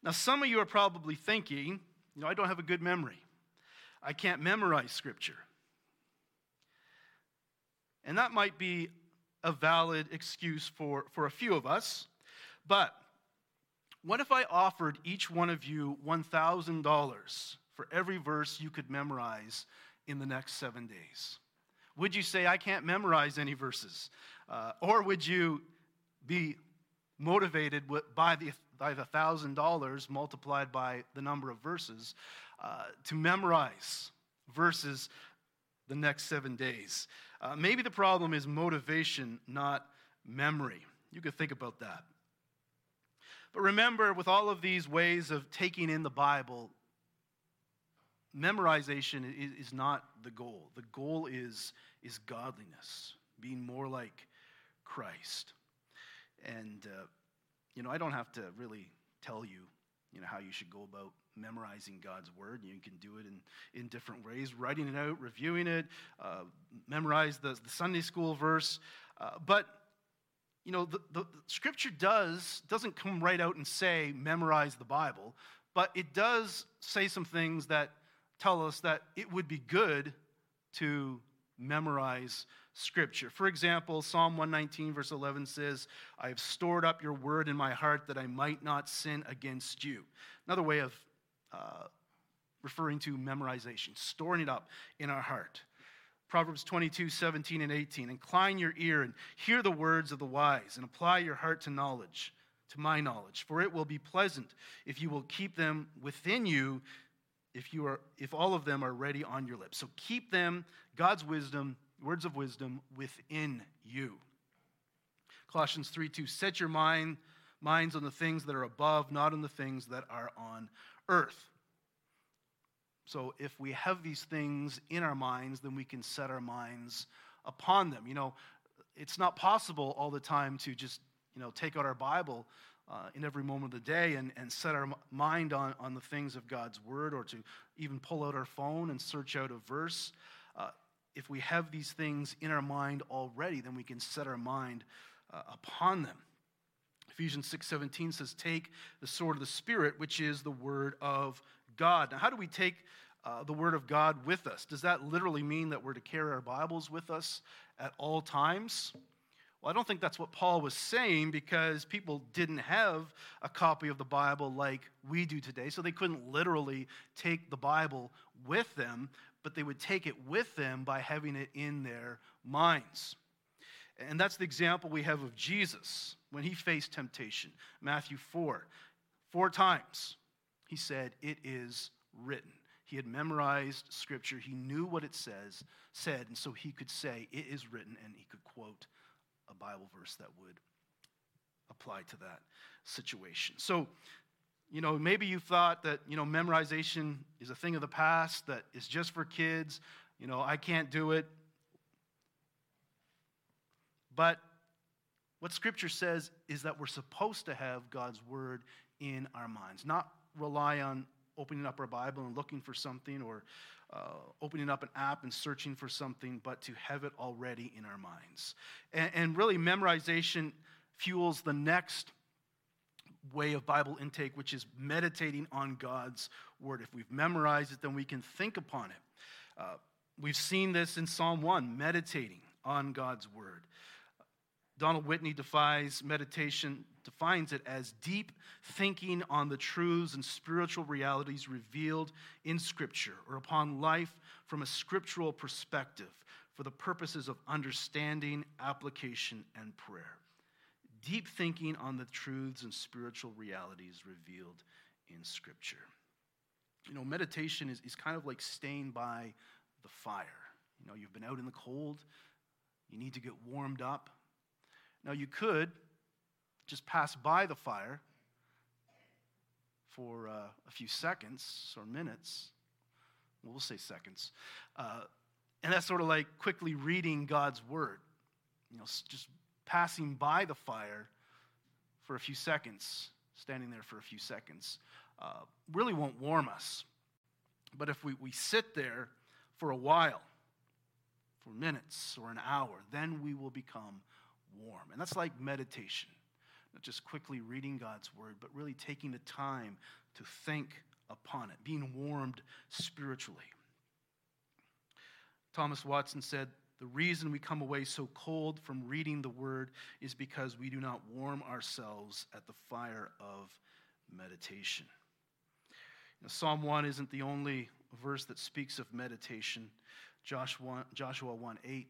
Now, 0.02 0.12
some 0.12 0.42
of 0.42 0.48
you 0.48 0.60
are 0.60 0.66
probably 0.66 1.14
thinking, 1.14 1.80
you 2.14 2.22
know, 2.22 2.26
I 2.26 2.34
don't 2.34 2.48
have 2.48 2.58
a 2.58 2.62
good 2.62 2.80
memory. 2.80 3.20
I 4.02 4.12
can't 4.12 4.40
memorize 4.40 4.92
scripture. 4.92 5.36
And 8.04 8.18
that 8.18 8.32
might 8.32 8.58
be 8.58 8.88
a 9.44 9.52
valid 9.52 10.06
excuse 10.12 10.70
for, 10.76 11.06
for 11.12 11.26
a 11.26 11.30
few 11.30 11.54
of 11.54 11.66
us. 11.66 12.06
But 12.66 12.94
what 14.04 14.20
if 14.20 14.32
I 14.32 14.44
offered 14.44 14.98
each 15.04 15.30
one 15.30 15.50
of 15.50 15.64
you 15.64 15.96
$1,000 16.06 17.56
for 17.74 17.88
every 17.92 18.18
verse 18.18 18.60
you 18.60 18.70
could 18.70 18.90
memorize 18.90 19.66
in 20.06 20.18
the 20.18 20.26
next 20.26 20.54
seven 20.54 20.86
days? 20.86 21.38
Would 21.96 22.14
you 22.14 22.22
say, 22.22 22.46
I 22.46 22.56
can't 22.56 22.84
memorize 22.84 23.38
any 23.38 23.54
verses? 23.54 24.10
Uh, 24.48 24.72
or 24.80 25.02
would 25.02 25.26
you 25.26 25.62
be 26.26 26.56
motivated 27.18 27.84
by 28.14 28.36
the, 28.36 28.52
by 28.78 28.94
the 28.94 29.06
$1,000 29.14 30.10
multiplied 30.10 30.72
by 30.72 31.04
the 31.14 31.22
number 31.22 31.50
of 31.50 31.58
verses 31.58 32.14
uh, 32.62 32.84
to 33.04 33.14
memorize 33.14 34.10
verses 34.54 35.08
the 35.88 35.94
next 35.94 36.24
seven 36.24 36.56
days? 36.56 37.06
Uh, 37.42 37.56
maybe 37.56 37.82
the 37.82 37.90
problem 37.90 38.32
is 38.32 38.46
motivation, 38.46 39.40
not 39.48 39.86
memory. 40.24 40.80
You 41.10 41.20
could 41.20 41.36
think 41.36 41.50
about 41.50 41.80
that. 41.80 42.04
But 43.52 43.62
remember, 43.62 44.12
with 44.12 44.28
all 44.28 44.48
of 44.48 44.62
these 44.62 44.88
ways 44.88 45.30
of 45.30 45.50
taking 45.50 45.90
in 45.90 46.02
the 46.02 46.10
Bible, 46.10 46.70
memorization 48.36 49.24
is, 49.58 49.72
not 49.72 50.04
the 50.22 50.30
goal. 50.30 50.70
The 50.74 50.84
goal 50.92 51.26
is, 51.26 51.72
is 52.02 52.18
godliness, 52.18 53.14
being 53.40 53.60
more 53.60 53.88
like 53.88 54.26
Christ. 54.84 55.52
And, 56.44 56.86
uh, 56.86 57.06
you 57.74 57.82
know, 57.82 57.90
I 57.90 57.98
don't 57.98 58.12
have 58.12 58.32
to 58.32 58.42
really 58.56 58.88
tell 59.20 59.44
you, 59.44 59.66
you 60.12 60.20
know, 60.20 60.26
how 60.26 60.38
you 60.38 60.52
should 60.52 60.70
go 60.70 60.86
about 60.90 61.12
memorizing 61.36 62.00
God's 62.02 62.30
word. 62.36 62.60
You 62.62 62.80
can 62.80 62.94
do 63.00 63.18
it 63.18 63.26
in, 63.26 63.80
in 63.80 63.88
different 63.88 64.24
ways, 64.24 64.54
writing 64.54 64.88
it 64.88 64.96
out, 64.96 65.20
reviewing 65.20 65.66
it, 65.66 65.86
uh, 66.22 66.42
memorize 66.88 67.38
the, 67.38 67.58
the 67.62 67.70
Sunday 67.70 68.00
school 68.00 68.34
verse. 68.34 68.78
Uh, 69.20 69.30
but, 69.44 69.66
you 70.64 70.72
know, 70.72 70.84
the, 70.84 70.98
the, 71.12 71.20
the 71.20 71.26
scripture 71.46 71.90
does, 71.90 72.62
doesn't 72.68 72.96
come 72.96 73.22
right 73.22 73.40
out 73.40 73.56
and 73.56 73.66
say, 73.66 74.12
memorize 74.14 74.74
the 74.74 74.84
Bible, 74.84 75.34
but 75.74 75.90
it 75.94 76.12
does 76.12 76.66
say 76.80 77.08
some 77.08 77.24
things 77.24 77.66
that 77.66 77.90
tell 78.38 78.66
us 78.66 78.80
that 78.80 79.02
it 79.16 79.32
would 79.32 79.48
be 79.48 79.58
good 79.58 80.12
to 80.74 81.20
memorize 81.58 82.46
scripture. 82.74 83.30
For 83.30 83.46
example, 83.46 84.02
Psalm 84.02 84.36
119, 84.36 84.94
verse 84.94 85.10
11 85.10 85.46
says, 85.46 85.86
I 86.18 86.28
have 86.28 86.40
stored 86.40 86.84
up 86.84 87.02
your 87.02 87.12
word 87.12 87.48
in 87.48 87.56
my 87.56 87.72
heart 87.72 88.06
that 88.08 88.18
I 88.18 88.26
might 88.26 88.62
not 88.62 88.88
sin 88.88 89.24
against 89.28 89.84
you. 89.84 90.04
Another 90.46 90.62
way 90.62 90.78
of 90.80 90.92
uh, 91.52 91.86
referring 92.62 92.98
to 93.00 93.16
memorization, 93.16 93.96
storing 93.96 94.40
it 94.40 94.48
up 94.48 94.68
in 94.98 95.10
our 95.10 95.20
heart. 95.20 95.60
Proverbs 96.28 96.64
22, 96.64 97.10
17, 97.10 97.60
and 97.60 97.70
18. 97.70 98.08
Incline 98.08 98.58
your 98.58 98.72
ear 98.78 99.02
and 99.02 99.12
hear 99.36 99.62
the 99.62 99.70
words 99.70 100.12
of 100.12 100.18
the 100.18 100.24
wise, 100.24 100.76
and 100.76 100.84
apply 100.84 101.18
your 101.18 101.34
heart 101.34 101.60
to 101.62 101.70
knowledge, 101.70 102.32
to 102.70 102.80
my 102.80 103.00
knowledge. 103.00 103.44
For 103.46 103.60
it 103.60 103.72
will 103.72 103.84
be 103.84 103.98
pleasant 103.98 104.54
if 104.86 105.02
you 105.02 105.10
will 105.10 105.22
keep 105.22 105.56
them 105.56 105.88
within 106.00 106.46
you, 106.46 106.80
if, 107.54 107.74
you 107.74 107.86
are, 107.86 108.00
if 108.16 108.32
all 108.32 108.54
of 108.54 108.64
them 108.64 108.82
are 108.82 108.94
ready 108.94 109.22
on 109.22 109.46
your 109.46 109.58
lips. 109.58 109.76
So 109.76 109.88
keep 109.96 110.30
them, 110.30 110.64
God's 110.96 111.22
wisdom, 111.22 111.76
words 112.02 112.24
of 112.24 112.34
wisdom, 112.34 112.80
within 112.96 113.62
you. 113.84 114.14
Colossians 115.52 115.90
3, 115.90 116.08
2. 116.08 116.26
Set 116.26 116.60
your 116.60 116.70
mind, 116.70 117.18
minds 117.60 117.94
on 117.94 118.04
the 118.04 118.10
things 118.10 118.46
that 118.46 118.56
are 118.56 118.62
above, 118.62 119.12
not 119.12 119.34
on 119.34 119.42
the 119.42 119.48
things 119.48 119.84
that 119.86 120.04
are 120.08 120.30
on 120.38 120.70
earth. 121.08 121.38
So 123.04 123.34
if 123.38 123.58
we 123.60 123.72
have 123.72 124.02
these 124.02 124.24
things 124.24 124.80
in 124.88 125.02
our 125.02 125.14
minds, 125.14 125.60
then 125.60 125.74
we 125.74 125.84
can 125.84 126.02
set 126.02 126.30
our 126.30 126.40
minds 126.40 127.06
upon 127.44 127.90
them. 127.90 128.04
You 128.06 128.14
know, 128.14 128.34
it's 128.96 129.18
not 129.18 129.36
possible 129.36 129.94
all 129.98 130.10
the 130.10 130.20
time 130.20 130.56
to 130.58 130.74
just, 130.74 131.00
you 131.34 131.42
know, 131.42 131.50
take 131.50 131.76
out 131.76 131.84
our 131.84 131.94
Bible 131.94 132.46
uh, 132.90 133.08
in 133.14 133.24
every 133.24 133.42
moment 133.42 133.74
of 133.74 133.84
the 133.84 133.90
day 133.90 134.14
and, 134.14 134.32
and 134.36 134.50
set 134.50 134.74
our 134.74 134.88
mind 135.10 135.52
on, 135.52 135.74
on 135.78 135.94
the 135.94 136.00
things 136.00 136.36
of 136.36 136.46
God's 136.46 136.82
Word 136.84 137.14
or 137.14 137.24
to 137.24 137.36
even 137.76 137.98
pull 138.00 138.24
out 138.24 138.34
our 138.34 138.44
phone 138.44 138.90
and 138.90 139.00
search 139.00 139.36
out 139.36 139.50
a 139.50 139.58
verse. 139.70 140.12
Uh, 140.56 140.70
if 141.14 141.28
we 141.28 141.40
have 141.40 141.70
these 141.70 141.92
things 141.92 142.36
in 142.40 142.50
our 142.50 142.62
mind 142.62 143.02
already, 143.10 143.60
then 143.60 143.74
we 143.74 143.82
can 143.82 144.00
set 144.00 144.26
our 144.26 144.38
mind 144.38 144.84
uh, 145.32 145.42
upon 145.52 146.02
them. 146.02 146.16
Ephesians 147.12 147.46
6:17 147.46 148.12
says, 148.12 148.34
"Take 148.34 148.72
the 149.00 149.06
sword 149.06 149.36
of 149.36 149.40
the 149.40 149.46
spirit, 149.46 149.98
which 149.98 150.20
is 150.20 150.42
the 150.42 150.50
word 150.50 150.96
of 151.00 151.42
God." 151.76 152.10
Now, 152.10 152.18
how 152.18 152.30
do 152.30 152.36
we 152.36 152.46
take 152.46 152.76
uh, 153.24 153.44
the 153.44 153.52
word 153.52 153.74
of 153.74 153.86
God 153.86 154.24
with 154.26 154.46
us? 154.46 154.64
Does 154.64 154.82
that 154.82 155.04
literally 155.04 155.42
mean 155.42 155.68
that 155.70 155.82
we're 155.82 155.92
to 155.92 156.00
carry 156.00 156.32
our 156.32 156.40
Bibles 156.40 156.90
with 156.90 157.10
us 157.10 157.42
at 157.78 157.92
all 157.98 158.20
times? 158.20 158.92
Well, 159.60 159.70
I 159.70 159.74
don't 159.74 159.86
think 159.86 160.00
that's 160.00 160.18
what 160.18 160.32
Paul 160.32 160.60
was 160.60 160.74
saying 160.74 161.30
because 161.30 161.84
people 161.84 162.22
didn't 162.32 162.58
have 162.58 163.14
a 163.42 163.48
copy 163.48 163.88
of 163.88 163.98
the 163.98 164.04
Bible 164.04 164.52
like 164.52 164.90
we 165.08 165.24
do 165.24 165.38
today, 165.38 165.70
so 165.70 165.82
they 165.82 165.92
couldn't 165.92 166.32
literally 166.32 166.88
take 167.14 167.48
the 167.48 167.56
Bible 167.56 168.10
with 168.44 168.74
them, 168.74 169.08
but 169.44 169.54
they 169.54 169.62
would 169.62 169.78
take 169.78 170.06
it 170.06 170.16
with 170.26 170.54
them 170.56 170.82
by 170.82 170.98
having 170.98 171.36
it 171.36 171.50
in 171.54 171.84
their 171.84 172.18
minds. 172.44 173.14
And 174.00 174.18
that's 174.18 174.36
the 174.36 174.44
example 174.44 174.90
we 174.90 175.02
have 175.02 175.22
of 175.22 175.36
Jesus 175.36 176.16
when 176.32 176.42
he 176.42 176.54
faced 176.54 176.92
temptation. 176.92 177.52
Matthew 177.80 178.16
4. 178.16 178.66
Four 179.30 179.50
times 179.50 180.16
he 180.66 180.76
said, 180.76 181.12
It 181.22 181.38
is 181.44 181.90
written. 182.24 182.50
He 182.84 182.96
had 182.96 183.06
memorized 183.06 183.84
scripture. 183.90 184.38
He 184.38 184.52
knew 184.52 184.84
what 184.84 185.04
it 185.04 185.14
says, 185.14 185.64
said, 185.92 186.26
and 186.28 186.36
so 186.36 186.52
he 186.52 186.72
could 186.72 186.90
say, 186.90 187.28
It 187.30 187.46
is 187.50 187.72
written, 187.72 187.96
and 188.04 188.14
he 188.16 188.26
could 188.30 188.42
quote 188.42 188.86
a 189.48 189.54
Bible 189.54 189.88
verse 189.96 190.16
that 190.16 190.28
would 190.40 190.58
apply 191.70 192.02
to 192.08 192.16
that 192.16 192.40
situation. 192.84 193.54
So, 193.58 193.86
you 194.70 194.80
know, 194.80 194.98
maybe 194.98 195.26
you 195.26 195.38
thought 195.38 195.82
that, 195.82 196.00
you 196.08 196.16
know, 196.16 196.24
memorization 196.24 197.18
is 197.40 197.50
a 197.50 197.54
thing 197.54 197.74
of 197.74 197.80
the 197.80 197.88
past, 197.88 198.46
that 198.46 198.64
is 198.74 198.88
just 198.88 199.12
for 199.12 199.24
kids. 199.24 199.80
You 200.18 200.26
know, 200.26 200.40
I 200.40 200.56
can't 200.56 200.90
do 200.90 201.12
it. 201.12 201.26
But 204.14 204.38
what 205.42 205.50
Scripture 205.50 205.88
says 205.88 206.30
is 206.46 206.62
that 206.62 206.78
we're 206.78 206.86
supposed 206.86 207.46
to 207.46 207.54
have 207.54 207.90
God's 207.90 208.20
Word 208.28 208.62
in 209.00 209.26
our 209.34 209.48
minds. 209.48 209.84
Not 209.84 210.06
rely 210.38 210.82
on 210.82 211.04
opening 211.36 211.66
up 211.66 211.80
our 211.80 211.88
Bible 211.88 212.24
and 212.24 212.36
looking 212.36 212.60
for 212.60 212.72
something 212.72 213.20
or 213.20 213.42
uh, 213.92 214.20
opening 214.40 214.70
up 214.70 214.84
an 214.84 214.88
app 214.94 215.24
and 215.24 215.34
searching 215.34 215.74
for 215.74 215.88
something, 215.88 216.40
but 216.44 216.60
to 216.60 216.72
have 216.74 217.02
it 217.02 217.10
already 217.18 217.72
in 217.76 217.84
our 217.84 217.98
minds. 217.98 218.54
And, 218.92 219.10
and 219.14 219.36
really, 219.36 219.58
memorization 219.58 220.52
fuels 220.98 221.40
the 221.40 221.52
next 221.52 222.12
way 223.34 223.54
of 223.54 223.66
Bible 223.66 223.96
intake, 224.00 224.36
which 224.36 224.54
is 224.54 224.64
meditating 224.78 225.48
on 225.50 225.74
God's 225.74 226.30
Word. 226.60 226.82
If 226.82 226.94
we've 226.94 227.10
memorized 227.10 227.72
it, 227.72 227.82
then 227.82 227.96
we 227.96 228.04
can 228.04 228.22
think 228.22 228.58
upon 228.58 228.90
it. 228.90 229.60
Uh, 229.60 229.74
we've 230.20 230.36
seen 230.36 230.70
this 230.70 230.98
in 230.98 231.08
Psalm 231.08 231.42
1, 231.42 231.76
meditating 231.76 232.42
on 232.64 232.92
God's 232.92 233.26
Word. 233.34 233.62
Donald 234.82 235.06
Whitney 235.06 235.32
defines 235.32 236.02
meditation, 236.02 236.84
defines 237.04 237.52
it 237.52 237.62
as 237.66 237.94
deep 238.02 238.32
thinking 238.64 239.22
on 239.30 239.48
the 239.48 239.56
truths 239.56 240.14
and 240.14 240.24
spiritual 240.24 240.82
realities 240.82 241.48
revealed 241.48 242.10
in 242.44 242.58
Scripture 242.58 243.14
or 243.30 243.36
upon 243.36 243.80
life 243.80 244.12
from 244.48 244.60
a 244.60 244.66
scriptural 244.66 245.32
perspective 245.32 246.10
for 246.54 246.64
the 246.64 246.70
purposes 246.72 247.28
of 247.28 247.36
understanding, 247.46 248.44
application, 248.58 249.44
and 249.54 249.76
prayer. 249.76 250.16
Deep 251.06 251.28
thinking 251.28 251.76
on 251.76 251.96
the 251.96 252.06
truths 252.06 252.64
and 252.64 252.74
spiritual 252.74 253.30
realities 253.36 254.02
revealed 254.04 254.64
in 255.08 255.22
Scripture. 255.22 255.76
You 256.88 256.94
know, 256.94 257.04
meditation 257.04 257.70
is, 257.70 257.80
is 257.84 257.94
kind 257.94 258.16
of 258.16 258.26
like 258.26 258.40
staying 258.40 258.90
by 258.90 259.32
the 259.84 259.88
fire. 259.88 260.26
You 260.80 260.88
know, 260.88 260.96
you've 260.96 261.12
been 261.12 261.22
out 261.22 261.38
in 261.38 261.44
the 261.44 261.52
cold, 261.52 261.98
you 262.90 262.98
need 262.98 263.14
to 263.14 263.20
get 263.20 263.34
warmed 263.46 263.80
up. 263.80 264.10
Now, 265.04 265.12
you 265.12 265.26
could 265.26 265.70
just 266.66 266.86
pass 266.86 267.14
by 267.16 267.46
the 267.46 267.54
fire 267.54 268.00
for 269.90 270.28
uh, 270.28 270.48
a 270.66 270.70
few 270.70 270.88
seconds 270.88 271.74
or 271.76 271.84
minutes. 271.84 272.48
Well, 273.42 273.58
say 273.60 273.76
seconds. 273.76 274.30
Uh, 274.76 275.02
and 275.62 275.72
that's 275.72 275.86
sort 275.86 276.00
of 276.00 276.06
like 276.06 276.26
quickly 276.38 276.74
reading 276.74 277.26
God's 277.26 277.60
word. 277.68 277.98
You 278.70 278.78
know, 278.78 278.84
just 278.84 279.28
passing 279.66 280.14
by 280.14 280.44
the 280.44 280.54
fire 280.54 281.08
for 282.04 282.16
a 282.16 282.20
few 282.20 282.34
seconds, 282.34 283.10
standing 283.36 283.70
there 283.70 283.82
for 283.82 283.98
a 283.98 284.02
few 284.02 284.18
seconds, 284.18 284.78
uh, 285.20 285.40
really 285.72 285.92
won't 285.92 286.20
warm 286.20 286.48
us. 286.48 286.84
But 287.76 287.88
if 287.88 288.02
we, 288.04 288.14
we 288.20 288.30
sit 288.32 288.74
there 288.74 289.08
for 289.58 289.70
a 289.70 289.76
while, 289.76 290.20
for 291.44 291.50
minutes 291.50 292.16
or 292.20 292.30
an 292.30 292.40
hour, 292.46 292.84
then 292.92 293.20
we 293.22 293.34
will 293.34 293.50
become 293.50 294.00
warm. 294.58 294.90
And 294.92 295.00
that's 295.00 295.16
like 295.16 295.40
meditation. 295.40 296.10
Not 296.72 296.82
just 296.82 297.04
quickly 297.04 297.40
reading 297.40 297.78
God's 297.78 298.14
word, 298.16 298.36
but 298.40 298.50
really 298.54 298.74
taking 298.74 299.12
the 299.12 299.18
time 299.20 299.76
to 300.16 300.24
think 300.44 300.82
upon 301.10 301.50
it, 301.50 301.56
being 301.62 301.92
warmed 301.94 302.42
spiritually. 302.70 303.44
Thomas 305.54 305.84
Watson 305.84 306.22
said, 306.22 306.48
The 306.80 306.86
reason 306.86 307.30
we 307.30 307.38
come 307.38 307.60
away 307.60 307.84
so 307.84 308.08
cold 308.14 308.58
from 308.60 308.86
reading 308.86 309.20
the 309.20 309.28
word 309.28 309.70
is 310.00 310.14
because 310.14 310.58
we 310.58 310.70
do 310.70 310.80
not 310.80 311.00
warm 311.14 311.42
ourselves 311.42 312.26
at 312.34 312.46
the 312.46 312.54
fire 312.70 313.10
of 313.20 313.50
meditation. 314.14 314.86
Now, 316.22 316.28
Psalm 316.28 316.62
1 316.62 316.84
isn't 316.86 317.10
the 317.10 317.22
only 317.22 317.68
verse 318.02 318.24
that 318.26 318.38
speaks 318.38 318.78
of 318.78 318.92
meditation. 318.94 319.68
Joshua, 320.24 320.86
Joshua 320.94 321.34
1 321.34 321.58
8 321.64 321.86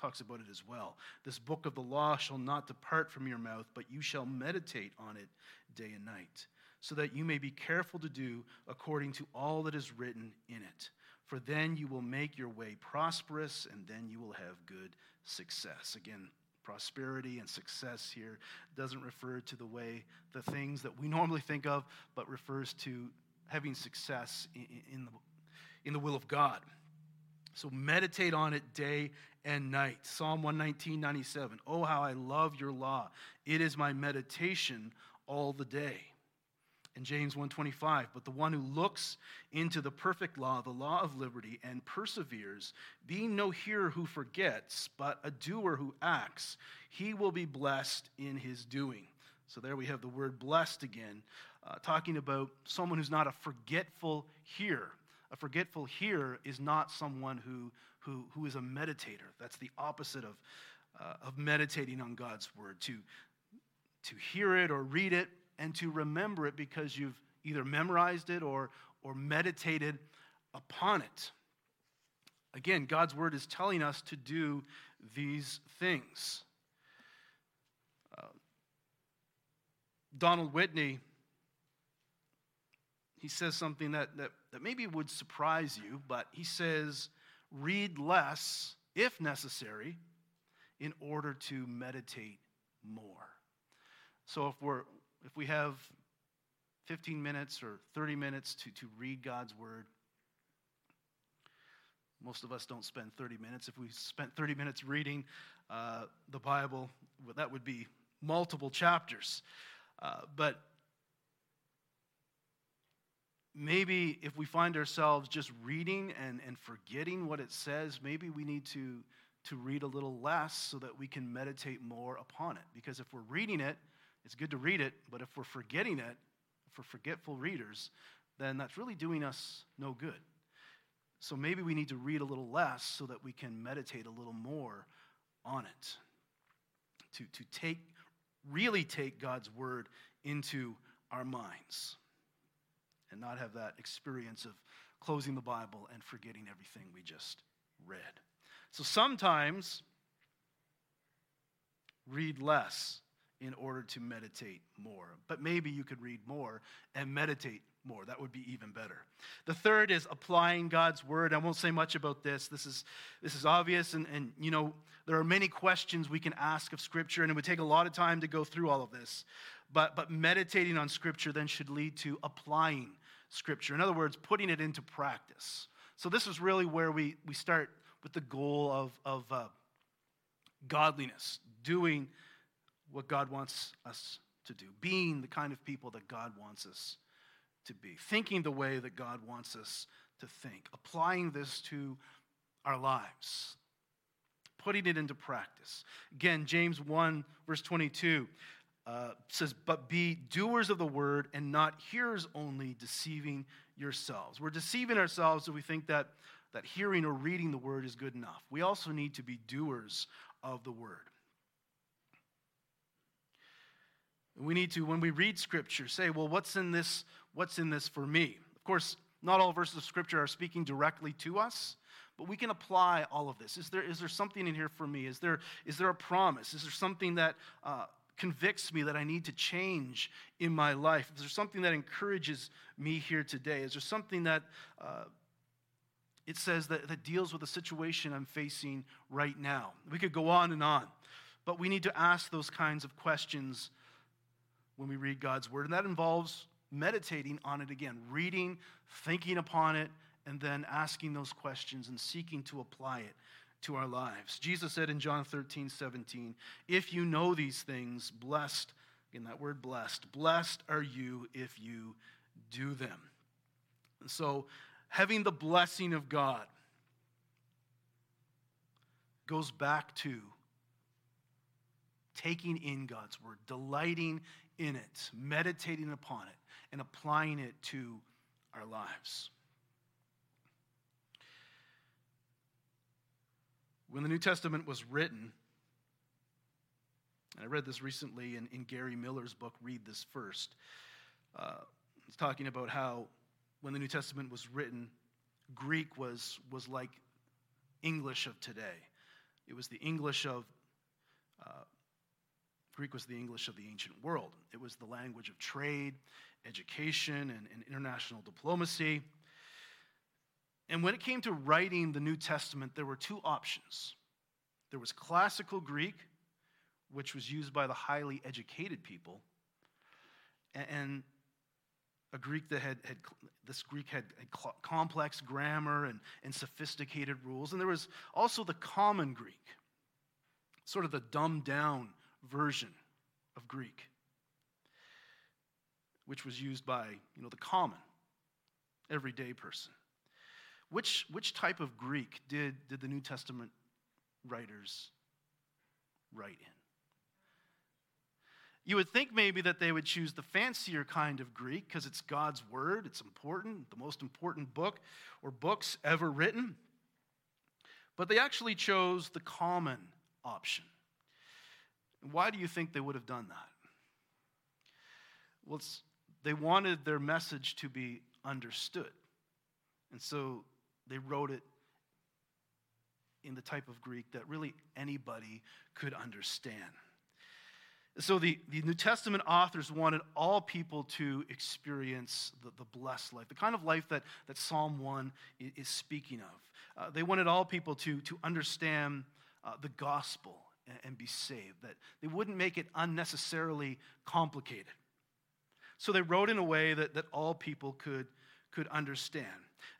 talks 0.00 0.20
about 0.20 0.40
it 0.40 0.46
as 0.50 0.62
well. 0.66 0.96
This 1.24 1.38
book 1.38 1.66
of 1.66 1.74
the 1.74 1.80
law 1.80 2.16
shall 2.16 2.38
not 2.38 2.66
depart 2.66 3.10
from 3.10 3.26
your 3.26 3.38
mouth, 3.38 3.66
but 3.74 3.84
you 3.90 4.00
shall 4.00 4.26
meditate 4.26 4.92
on 4.98 5.16
it 5.16 5.28
day 5.76 5.92
and 5.94 6.04
night, 6.04 6.46
so 6.80 6.94
that 6.94 7.14
you 7.14 7.24
may 7.24 7.38
be 7.38 7.50
careful 7.50 8.00
to 8.00 8.08
do 8.08 8.44
according 8.68 9.12
to 9.12 9.26
all 9.34 9.62
that 9.64 9.74
is 9.74 9.92
written 9.96 10.32
in 10.48 10.56
it. 10.56 10.90
For 11.26 11.38
then 11.38 11.76
you 11.76 11.86
will 11.86 12.02
make 12.02 12.36
your 12.36 12.48
way 12.48 12.76
prosperous, 12.80 13.66
and 13.70 13.86
then 13.86 14.08
you 14.10 14.18
will 14.18 14.32
have 14.32 14.64
good 14.66 14.96
success. 15.24 15.96
Again, 15.96 16.28
prosperity 16.64 17.38
and 17.38 17.48
success 17.48 18.10
here 18.14 18.38
doesn't 18.76 19.02
refer 19.02 19.40
to 19.40 19.56
the 19.56 19.66
way, 19.66 20.04
the 20.32 20.42
things 20.42 20.82
that 20.82 21.00
we 21.00 21.08
normally 21.08 21.40
think 21.40 21.66
of, 21.66 21.84
but 22.14 22.28
refers 22.28 22.72
to 22.74 23.08
having 23.46 23.74
success 23.74 24.48
in, 24.54 24.66
in 24.92 25.04
the, 25.04 25.10
in 25.84 25.92
the 25.92 25.98
will 25.98 26.14
of 26.14 26.26
God. 26.28 26.60
So 27.60 27.68
meditate 27.70 28.32
on 28.32 28.54
it 28.54 28.62
day 28.72 29.10
and 29.44 29.70
night. 29.70 29.98
Psalm 30.00 30.42
119, 30.42 30.98
97. 30.98 31.58
Oh, 31.66 31.84
how 31.84 32.02
I 32.02 32.14
love 32.14 32.58
your 32.58 32.72
law. 32.72 33.10
It 33.44 33.60
is 33.60 33.76
my 33.76 33.92
meditation 33.92 34.94
all 35.26 35.52
the 35.52 35.66
day. 35.66 35.98
And 36.96 37.04
James 37.04 37.36
125, 37.36 38.08
but 38.14 38.24
the 38.24 38.30
one 38.30 38.54
who 38.54 38.62
looks 38.62 39.18
into 39.52 39.82
the 39.82 39.90
perfect 39.90 40.38
law, 40.38 40.62
the 40.62 40.70
law 40.70 41.02
of 41.02 41.18
liberty, 41.18 41.60
and 41.62 41.84
perseveres, 41.84 42.72
being 43.06 43.36
no 43.36 43.50
hearer 43.50 43.90
who 43.90 44.06
forgets, 44.06 44.88
but 44.96 45.18
a 45.22 45.30
doer 45.30 45.76
who 45.76 45.94
acts, 46.00 46.56
he 46.88 47.12
will 47.12 47.30
be 47.30 47.44
blessed 47.44 48.08
in 48.18 48.38
his 48.38 48.64
doing. 48.64 49.04
So 49.48 49.60
there 49.60 49.76
we 49.76 49.84
have 49.84 50.00
the 50.00 50.08
word 50.08 50.38
blessed 50.38 50.82
again, 50.82 51.22
uh, 51.66 51.74
talking 51.82 52.16
about 52.16 52.48
someone 52.64 52.98
who's 52.98 53.10
not 53.10 53.26
a 53.26 53.32
forgetful 53.32 54.24
hearer. 54.56 54.92
A 55.32 55.36
forgetful 55.36 55.84
hearer 55.84 56.40
is 56.44 56.60
not 56.60 56.90
someone 56.90 57.38
who, 57.38 57.70
who, 58.00 58.24
who 58.32 58.46
is 58.46 58.56
a 58.56 58.60
meditator. 58.60 59.30
That's 59.38 59.56
the 59.56 59.70
opposite 59.78 60.24
of, 60.24 60.36
uh, 61.00 61.14
of 61.26 61.38
meditating 61.38 62.00
on 62.00 62.14
God's 62.14 62.48
word. 62.56 62.80
To, 62.82 62.96
to 64.04 64.14
hear 64.32 64.56
it 64.56 64.70
or 64.70 64.82
read 64.82 65.12
it 65.12 65.28
and 65.58 65.74
to 65.76 65.90
remember 65.90 66.46
it 66.46 66.56
because 66.56 66.96
you've 66.96 67.20
either 67.44 67.64
memorized 67.64 68.30
it 68.30 68.42
or, 68.42 68.70
or 69.02 69.14
meditated 69.14 69.98
upon 70.54 71.02
it. 71.02 71.30
Again, 72.54 72.86
God's 72.86 73.14
word 73.14 73.34
is 73.34 73.46
telling 73.46 73.82
us 73.82 74.02
to 74.02 74.16
do 74.16 74.64
these 75.14 75.60
things. 75.78 76.42
Uh, 78.18 78.26
Donald 80.18 80.52
Whitney 80.52 80.98
he 83.20 83.28
says 83.28 83.54
something 83.54 83.92
that, 83.92 84.16
that, 84.16 84.30
that 84.52 84.62
maybe 84.62 84.86
would 84.86 85.10
surprise 85.10 85.78
you, 85.82 86.00
but 86.08 86.26
he 86.32 86.44
says, 86.44 87.08
read 87.52 87.98
less, 87.98 88.74
if 88.94 89.20
necessary, 89.20 89.96
in 90.80 90.92
order 91.00 91.34
to 91.34 91.66
meditate 91.66 92.38
more. 92.84 93.28
So 94.24 94.48
if 94.48 94.54
we're 94.60 94.82
if 95.24 95.36
we 95.36 95.46
have 95.46 95.74
15 96.86 97.22
minutes 97.22 97.62
or 97.62 97.80
30 97.94 98.16
minutes 98.16 98.54
to, 98.54 98.70
to 98.70 98.86
read 98.96 99.22
God's 99.22 99.54
word, 99.54 99.84
most 102.24 102.42
of 102.42 102.52
us 102.52 102.66
don't 102.66 102.84
spend 102.84 103.14
30 103.16 103.36
minutes. 103.38 103.68
If 103.68 103.78
we 103.78 103.88
spent 103.90 104.34
30 104.36 104.54
minutes 104.54 104.82
reading 104.82 105.24
uh, 105.68 106.04
the 106.30 106.38
Bible, 106.38 106.90
well, 107.24 107.34
that 107.36 107.52
would 107.52 107.64
be 107.64 107.86
multiple 108.22 108.70
chapters. 108.70 109.42
Uh, 110.00 110.20
but 110.36 110.60
maybe 113.54 114.18
if 114.22 114.36
we 114.36 114.44
find 114.46 114.76
ourselves 114.76 115.28
just 115.28 115.50
reading 115.62 116.12
and, 116.26 116.40
and 116.46 116.58
forgetting 116.58 117.26
what 117.26 117.40
it 117.40 117.52
says, 117.52 118.00
maybe 118.02 118.30
we 118.30 118.44
need 118.44 118.64
to, 118.66 118.98
to 119.48 119.56
read 119.56 119.82
a 119.82 119.86
little 119.86 120.20
less 120.20 120.54
so 120.54 120.78
that 120.78 120.98
we 120.98 121.06
can 121.06 121.32
meditate 121.32 121.82
more 121.82 122.16
upon 122.16 122.56
it. 122.56 122.62
Because 122.74 123.00
if 123.00 123.06
we're 123.12 123.20
reading 123.28 123.60
it, 123.60 123.76
it's 124.24 124.34
good 124.34 124.50
to 124.50 124.56
read 124.56 124.80
it, 124.80 124.94
but 125.10 125.22
if 125.22 125.28
we're 125.36 125.44
forgetting 125.44 125.98
it, 125.98 126.16
we're 126.78 126.84
forgetful 126.84 127.36
readers, 127.36 127.90
then 128.38 128.56
that's 128.56 128.78
really 128.78 128.94
doing 128.94 129.22
us 129.22 129.64
no 129.78 129.92
good. 129.92 130.14
So 131.18 131.36
maybe 131.36 131.62
we 131.62 131.74
need 131.74 131.88
to 131.88 131.96
read 131.96 132.22
a 132.22 132.24
little 132.24 132.50
less 132.50 132.82
so 132.82 133.04
that 133.06 133.22
we 133.22 133.32
can 133.32 133.62
meditate 133.62 134.06
a 134.06 134.10
little 134.10 134.32
more 134.32 134.86
on 135.44 135.66
it. 135.66 135.96
To, 137.18 137.24
to 137.24 137.44
take, 137.52 137.80
really 138.50 138.84
take 138.84 139.20
God's 139.20 139.54
word 139.54 139.88
into 140.24 140.74
our 141.10 141.24
minds 141.24 141.96
and 143.10 143.20
not 143.20 143.38
have 143.38 143.54
that 143.54 143.74
experience 143.78 144.44
of 144.44 144.52
closing 145.00 145.34
the 145.34 145.40
Bible 145.40 145.88
and 145.92 146.02
forgetting 146.02 146.46
everything 146.50 146.82
we 146.94 147.02
just 147.02 147.42
read. 147.86 147.98
So 148.70 148.82
sometimes 148.82 149.82
read 152.08 152.40
less 152.40 153.00
in 153.40 153.54
order 153.54 153.82
to 153.82 154.00
meditate 154.00 154.60
more. 154.82 155.16
But 155.28 155.42
maybe 155.42 155.70
you 155.70 155.84
could 155.84 156.00
read 156.00 156.20
more 156.26 156.60
and 156.94 157.12
meditate 157.12 157.62
more. 157.84 158.04
That 158.04 158.20
would 158.20 158.32
be 158.32 158.44
even 158.52 158.72
better. 158.72 158.98
The 159.46 159.54
third 159.54 159.90
is 159.90 160.06
applying 160.10 160.68
God's 160.68 161.06
word. 161.06 161.32
I 161.32 161.38
won't 161.38 161.56
say 161.56 161.70
much 161.70 161.94
about 161.94 162.22
this. 162.22 162.48
This 162.48 162.66
is, 162.66 162.84
this 163.22 163.34
is 163.34 163.46
obvious, 163.46 163.94
and, 163.94 164.06
and 164.12 164.32
you 164.38 164.50
know, 164.50 164.74
there 165.06 165.18
are 165.18 165.24
many 165.24 165.48
questions 165.48 166.10
we 166.10 166.20
can 166.20 166.34
ask 166.38 166.74
of 166.74 166.80
Scripture, 166.80 167.22
and 167.22 167.30
it 167.30 167.34
would 167.34 167.44
take 167.44 167.58
a 167.58 167.64
lot 167.64 167.86
of 167.86 167.92
time 167.92 168.20
to 168.20 168.28
go 168.28 168.44
through 168.44 168.68
all 168.68 168.82
of 168.82 168.90
this. 168.90 169.24
But, 169.72 169.96
but 169.96 170.10
meditating 170.10 170.76
on 170.76 170.88
Scripture 170.88 171.32
then 171.32 171.46
should 171.46 171.70
lead 171.70 171.96
to 171.98 172.18
applying 172.22 172.90
Scripture. 173.30 173.74
In 173.74 173.80
other 173.80 173.92
words, 173.92 174.16
putting 174.16 174.50
it 174.50 174.60
into 174.60 174.82
practice. 174.82 175.68
So, 175.96 176.08
this 176.08 176.26
is 176.26 176.40
really 176.40 176.66
where 176.66 176.92
we, 176.92 177.16
we 177.26 177.34
start 177.34 177.70
with 178.02 178.12
the 178.12 178.20
goal 178.20 178.70
of, 178.70 178.92
of 179.04 179.24
uh, 179.30 179.44
godliness, 180.68 181.38
doing 181.62 182.08
what 182.92 183.08
God 183.08 183.30
wants 183.30 183.72
us 183.86 184.18
to 184.46 184.54
do, 184.54 184.66
being 184.80 185.20
the 185.20 185.28
kind 185.28 185.52
of 185.52 185.64
people 185.64 185.90
that 185.90 186.08
God 186.08 186.32
wants 186.40 186.66
us 186.66 186.96
to 187.66 187.74
be, 187.74 187.96
thinking 188.08 188.42
the 188.42 188.50
way 188.50 188.78
that 188.78 188.96
God 188.96 189.20
wants 189.26 189.54
us 189.54 189.86
to 190.20 190.26
think, 190.26 190.66
applying 190.72 191.30
this 191.30 191.60
to 191.62 191.96
our 192.64 192.78
lives, 192.78 193.56
putting 194.58 194.86
it 194.86 194.96
into 194.96 195.14
practice. 195.14 195.84
Again, 196.12 196.46
James 196.46 196.80
1, 196.80 197.24
verse 197.46 197.62
22 197.62 198.26
uh, 198.90 199.10
says, 199.28 199.54
But 199.66 199.88
be 199.88 200.16
doers 200.16 200.68
of 200.68 200.78
the 200.78 200.86
word 200.86 201.28
and 201.32 201.52
not 201.52 201.74
hearers 201.90 202.26
only, 202.34 202.74
deceiving 202.78 203.46
yourselves. 203.78 204.40
We're 204.40 204.50
deceiving 204.50 204.98
ourselves 204.98 205.46
if 205.46 205.54
we 205.54 205.62
think 205.62 205.86
that, 205.86 206.08
that 206.52 206.64
hearing 206.64 207.04
or 207.04 207.12
reading 207.12 207.52
the 207.52 207.58
word 207.58 207.84
is 207.84 207.94
good 207.94 208.16
enough. 208.16 208.42
We 208.50 208.62
also 208.62 208.90
need 208.90 209.14
to 209.14 209.22
be 209.22 209.38
doers 209.46 210.08
of 210.42 210.64
the 210.64 210.72
word. 210.72 210.96
We 214.36 214.54
need 214.54 214.72
to, 214.72 214.84
when 214.84 215.00
we 215.00 215.10
read 215.10 215.38
scripture, 215.38 215.86
say, 215.86 216.10
well, 216.10 216.26
what's 216.26 216.56
in 216.56 216.72
this, 216.72 217.04
what's 217.34 217.58
in 217.58 217.70
this 217.70 217.86
for 217.86 218.06
me? 218.06 218.38
Of 218.56 218.64
course, 218.64 218.96
not 219.22 219.38
all 219.38 219.52
verses 219.52 219.76
of 219.76 219.84
scripture 219.84 220.20
are 220.20 220.26
speaking 220.26 220.64
directly 220.64 221.12
to 221.18 221.38
us, 221.38 221.76
but 222.16 222.26
we 222.26 222.36
can 222.36 222.50
apply 222.50 223.06
all 223.12 223.28
of 223.28 223.38
this. 223.38 223.56
Is 223.56 223.68
there, 223.68 223.82
is 223.82 224.00
there 224.00 224.08
something 224.08 224.48
in 224.48 224.54
here 224.54 224.70
for 224.70 224.86
me? 224.86 225.06
Is 225.06 225.20
there, 225.20 225.40
is 225.64 225.78
there 225.78 225.90
a 225.90 225.94
promise? 225.94 226.54
Is 226.54 226.62
there 226.62 226.72
something 226.72 227.16
that 227.16 227.36
uh, 227.62 227.84
convicts 228.20 228.72
me 228.72 228.82
that 228.82 228.96
I 228.96 229.02
need 229.02 229.24
to 229.24 229.32
change 229.32 230.10
in 230.38 230.52
my 230.52 230.74
life? 230.74 231.10
Is 231.14 231.22
there 231.22 231.28
something 231.30 231.62
that 231.62 231.72
encourages 231.72 232.50
me 232.78 232.98
here 232.98 233.24
today? 233.24 233.62
Is 233.62 233.72
there 233.72 233.80
something 233.80 234.24
that 234.24 234.42
uh, 234.78 235.04
it 236.26 236.36
says 236.36 236.66
that, 236.66 236.86
that 236.88 237.02
deals 237.02 237.32
with 237.32 237.40
the 237.40 237.46
situation 237.46 238.12
I'm 238.12 238.26
facing 238.26 238.84
right 239.08 239.38
now? 239.38 239.72
We 239.90 239.98
could 239.98 240.12
go 240.12 240.28
on 240.28 240.52
and 240.52 240.62
on, 240.62 240.84
but 241.46 241.58
we 241.58 241.70
need 241.70 241.82
to 241.84 241.98
ask 241.98 242.30
those 242.30 242.50
kinds 242.50 242.84
of 242.84 242.94
questions 242.94 243.70
when 244.76 244.88
we 244.88 244.96
read 244.96 245.18
God's 245.18 245.50
word, 245.50 245.64
and 245.64 245.72
that 245.72 245.86
involves 245.86 246.46
meditating 246.70 247.40
on 247.42 247.62
it 247.62 247.70
again, 247.70 247.96
reading, 248.10 248.58
thinking 249.04 249.38
upon 249.38 249.76
it, 249.76 249.88
and 250.26 250.38
then 250.40 250.66
asking 250.70 251.14
those 251.14 251.32
questions 251.32 251.88
and 251.88 251.98
seeking 251.98 252.42
to 252.42 252.60
apply 252.60 253.00
it 253.00 253.14
to 253.62 253.76
our 253.76 253.86
lives. 253.86 254.38
Jesus 254.38 254.72
said 254.72 254.90
in 254.90 255.00
John 255.00 255.24
13, 255.24 255.68
17, 255.68 256.34
If 256.68 256.92
you 256.92 257.04
know 257.04 257.34
these 257.34 257.62
things, 257.62 258.10
blessed, 258.10 258.72
in 259.12 259.24
that 259.24 259.40
word 259.40 259.60
blessed, 259.60 260.10
blessed 260.12 260.62
are 260.68 260.82
you 260.82 261.28
if 261.34 261.58
you 261.60 261.94
do 262.50 262.74
them. 262.74 262.98
And 264.00 264.10
so, 264.10 264.46
having 264.88 265.22
the 265.22 265.32
blessing 265.32 265.92
of 265.92 266.08
God 266.08 266.46
goes 269.26 269.50
back 269.50 269.94
to 269.96 270.20
taking 272.16 272.56
in 272.58 272.86
God's 272.86 273.22
word, 273.22 273.38
delighting 273.46 274.20
in 274.58 274.76
it, 274.76 275.10
meditating 275.18 275.92
upon 275.92 276.22
it, 276.22 276.36
and 276.72 276.80
applying 276.80 277.38
it 277.38 277.54
to 277.62 277.96
our 278.54 278.66
lives. 278.66 279.30
When 283.90 284.04
the 284.04 284.08
New 284.08 284.18
Testament 284.18 284.68
was 284.68 284.84
written, 284.84 285.32
and 287.34 287.44
I 287.44 287.48
read 287.48 287.64
this 287.66 287.82
recently 287.82 288.36
in, 288.36 288.48
in 288.52 288.62
Gary 288.62 288.94
Miller's 288.94 289.34
book, 289.34 289.54
Read 289.60 289.80
This 289.84 290.06
First. 290.12 290.54
Uh, 291.36 291.54
he's 292.06 292.14
talking 292.14 292.46
about 292.46 292.68
how 292.68 293.08
when 293.62 293.72
the 293.72 293.80
New 293.80 293.88
Testament 293.88 294.30
was 294.30 294.48
written, 294.48 294.88
Greek 295.56 295.98
was, 295.98 296.38
was 296.52 296.68
like 296.68 296.90
English 297.82 298.26
of 298.26 298.38
today. 298.38 298.78
It 299.48 299.54
was 299.54 299.66
the 299.66 299.78
English 299.78 300.24
of, 300.24 300.44
uh, 301.44 301.64
Greek 302.76 302.94
was 302.94 303.06
the 303.06 303.16
English 303.16 303.48
of 303.48 303.56
the 303.56 303.64
ancient 303.68 303.96
world. 304.04 304.30
It 304.52 304.60
was 304.60 304.76
the 304.76 304.86
language 304.86 305.30
of 305.30 305.38
trade, 305.38 305.94
education, 306.46 307.30
and, 307.30 307.48
and 307.52 307.64
international 307.68 308.20
diplomacy. 308.20 309.02
And 310.70 310.84
when 310.84 310.94
it 310.94 311.00
came 311.00 311.20
to 311.22 311.32
writing 311.32 311.90
the 311.90 312.00
New 312.00 312.16
Testament, 312.16 312.72
there 312.76 312.86
were 312.86 312.96
two 312.96 313.20
options 313.24 313.96
there 314.70 314.78
was 314.78 314.92
classical 314.92 315.58
Greek, 315.58 315.96
which 316.92 317.12
was 317.12 317.30
used 317.30 317.52
by 317.52 317.66
the 317.66 317.74
highly 317.74 318.22
educated 318.24 318.84
people, 318.84 319.20
and 320.54 321.02
a 322.12 322.18
Greek 322.18 322.48
that 322.50 322.60
had, 322.60 322.78
had 322.84 322.96
this 323.46 323.62
Greek 323.62 323.88
had, 323.88 324.04
had 324.18 324.28
complex 324.62 325.20
grammar 325.20 325.86
and, 325.86 325.98
and 326.22 326.32
sophisticated 326.32 327.16
rules. 327.24 327.50
And 327.52 327.60
there 327.60 327.68
was 327.68 327.88
also 328.14 328.44
the 328.44 328.54
common 328.54 329.12
Greek, 329.12 329.44
sort 330.64 330.84
of 330.84 330.92
the 330.92 331.02
dumbed 331.10 331.44
down 331.44 331.88
version 332.30 332.70
of 333.36 333.46
Greek, 333.46 333.88
which 336.06 336.24
was 336.24 336.40
used 336.40 336.64
by 336.64 336.86
you 337.16 337.22
know, 337.22 337.28
the 337.28 337.36
common, 337.36 337.78
everyday 338.88 339.32
person. 339.32 339.72
Which, 340.70 341.06
which 341.10 341.34
type 341.34 341.60
of 341.60 341.76
Greek 341.76 342.20
did, 342.28 342.54
did 342.68 342.80
the 342.80 342.88
New 342.88 343.00
Testament 343.00 343.50
writers 344.26 344.90
write 346.14 346.38
in? 346.40 346.52
You 348.64 348.76
would 348.76 348.90
think 348.90 349.12
maybe 349.12 349.40
that 349.40 349.58
they 349.58 349.72
would 349.72 349.84
choose 349.84 350.12
the 350.12 350.22
fancier 350.22 350.84
kind 350.84 351.18
of 351.18 351.34
Greek 351.34 351.66
because 351.66 351.86
it's 351.86 352.00
God's 352.02 352.42
word, 352.52 352.86
it's 352.86 353.00
important, 353.00 353.68
the 353.70 353.76
most 353.76 354.00
important 354.00 354.54
book 354.54 354.78
or 355.22 355.32
books 355.32 355.76
ever 355.82 356.08
written. 356.08 356.54
But 357.96 358.08
they 358.08 358.18
actually 358.18 358.54
chose 358.54 359.08
the 359.08 359.20
common 359.20 359.78
option. 360.24 360.64
Why 362.12 362.30
do 362.30 362.38
you 362.38 362.46
think 362.46 362.72
they 362.72 362.80
would 362.80 362.94
have 362.94 363.06
done 363.06 363.26
that? 363.28 363.48
Well, 365.44 365.60
they 366.22 366.34
wanted 366.34 366.84
their 366.84 367.00
message 367.00 367.56
to 367.56 367.68
be 367.68 368.02
understood. 368.24 368.92
And 369.90 370.00
so 370.00 370.44
they 370.90 370.98
wrote 370.98 371.30
it 371.30 371.42
in 373.24 373.34
the 373.34 373.40
type 373.40 373.68
of 373.68 373.80
Greek 373.80 374.10
that 374.12 374.26
really 374.28 374.54
anybody 374.76 375.42
could 375.74 375.94
understand. 375.94 376.56
So 377.98 378.18
the, 378.18 378.38
the 378.48 378.62
New 378.62 378.74
Testament 378.74 379.22
authors 379.26 379.70
wanted 379.70 380.00
all 380.16 380.40
people 380.40 380.84
to 380.96 381.24
experience 381.28 382.32
the, 382.42 382.50
the 382.56 382.64
blessed 382.78 383.12
life, 383.12 383.28
the 383.28 383.34
kind 383.34 383.54
of 383.54 383.64
life 383.64 383.84
that, 383.90 384.04
that 384.26 384.38
Psalm 384.38 384.78
1 384.78 385.12
is, 385.56 385.68
speaking 385.68 386.20
of. 386.20 386.82
Uh, 386.82 386.90
they 386.90 387.02
wanted 387.02 387.26
all 387.26 387.44
people 387.44 387.74
to, 387.74 388.00
to 388.02 388.18
understand 388.22 389.04
uh, 389.44 389.52
the 389.60 389.68
gospel 389.70 390.36
and, 390.66 390.78
and 390.84 390.98
be 390.98 391.06
saved, 391.06 391.62
that 391.62 391.74
they 392.00 392.08
wouldn't 392.08 392.36
make 392.36 392.56
it 392.56 392.66
unnecessarily 392.74 393.76
complicated. 394.06 394.66
So 395.76 395.92
they 395.92 396.02
wrote 396.02 396.30
in 396.30 396.38
a 396.38 396.44
way 396.44 396.74
that, 396.74 396.94
that 396.94 397.06
all 397.12 397.34
people 397.34 397.72
could, 397.72 398.06
could 398.52 398.68
understand. 398.68 399.26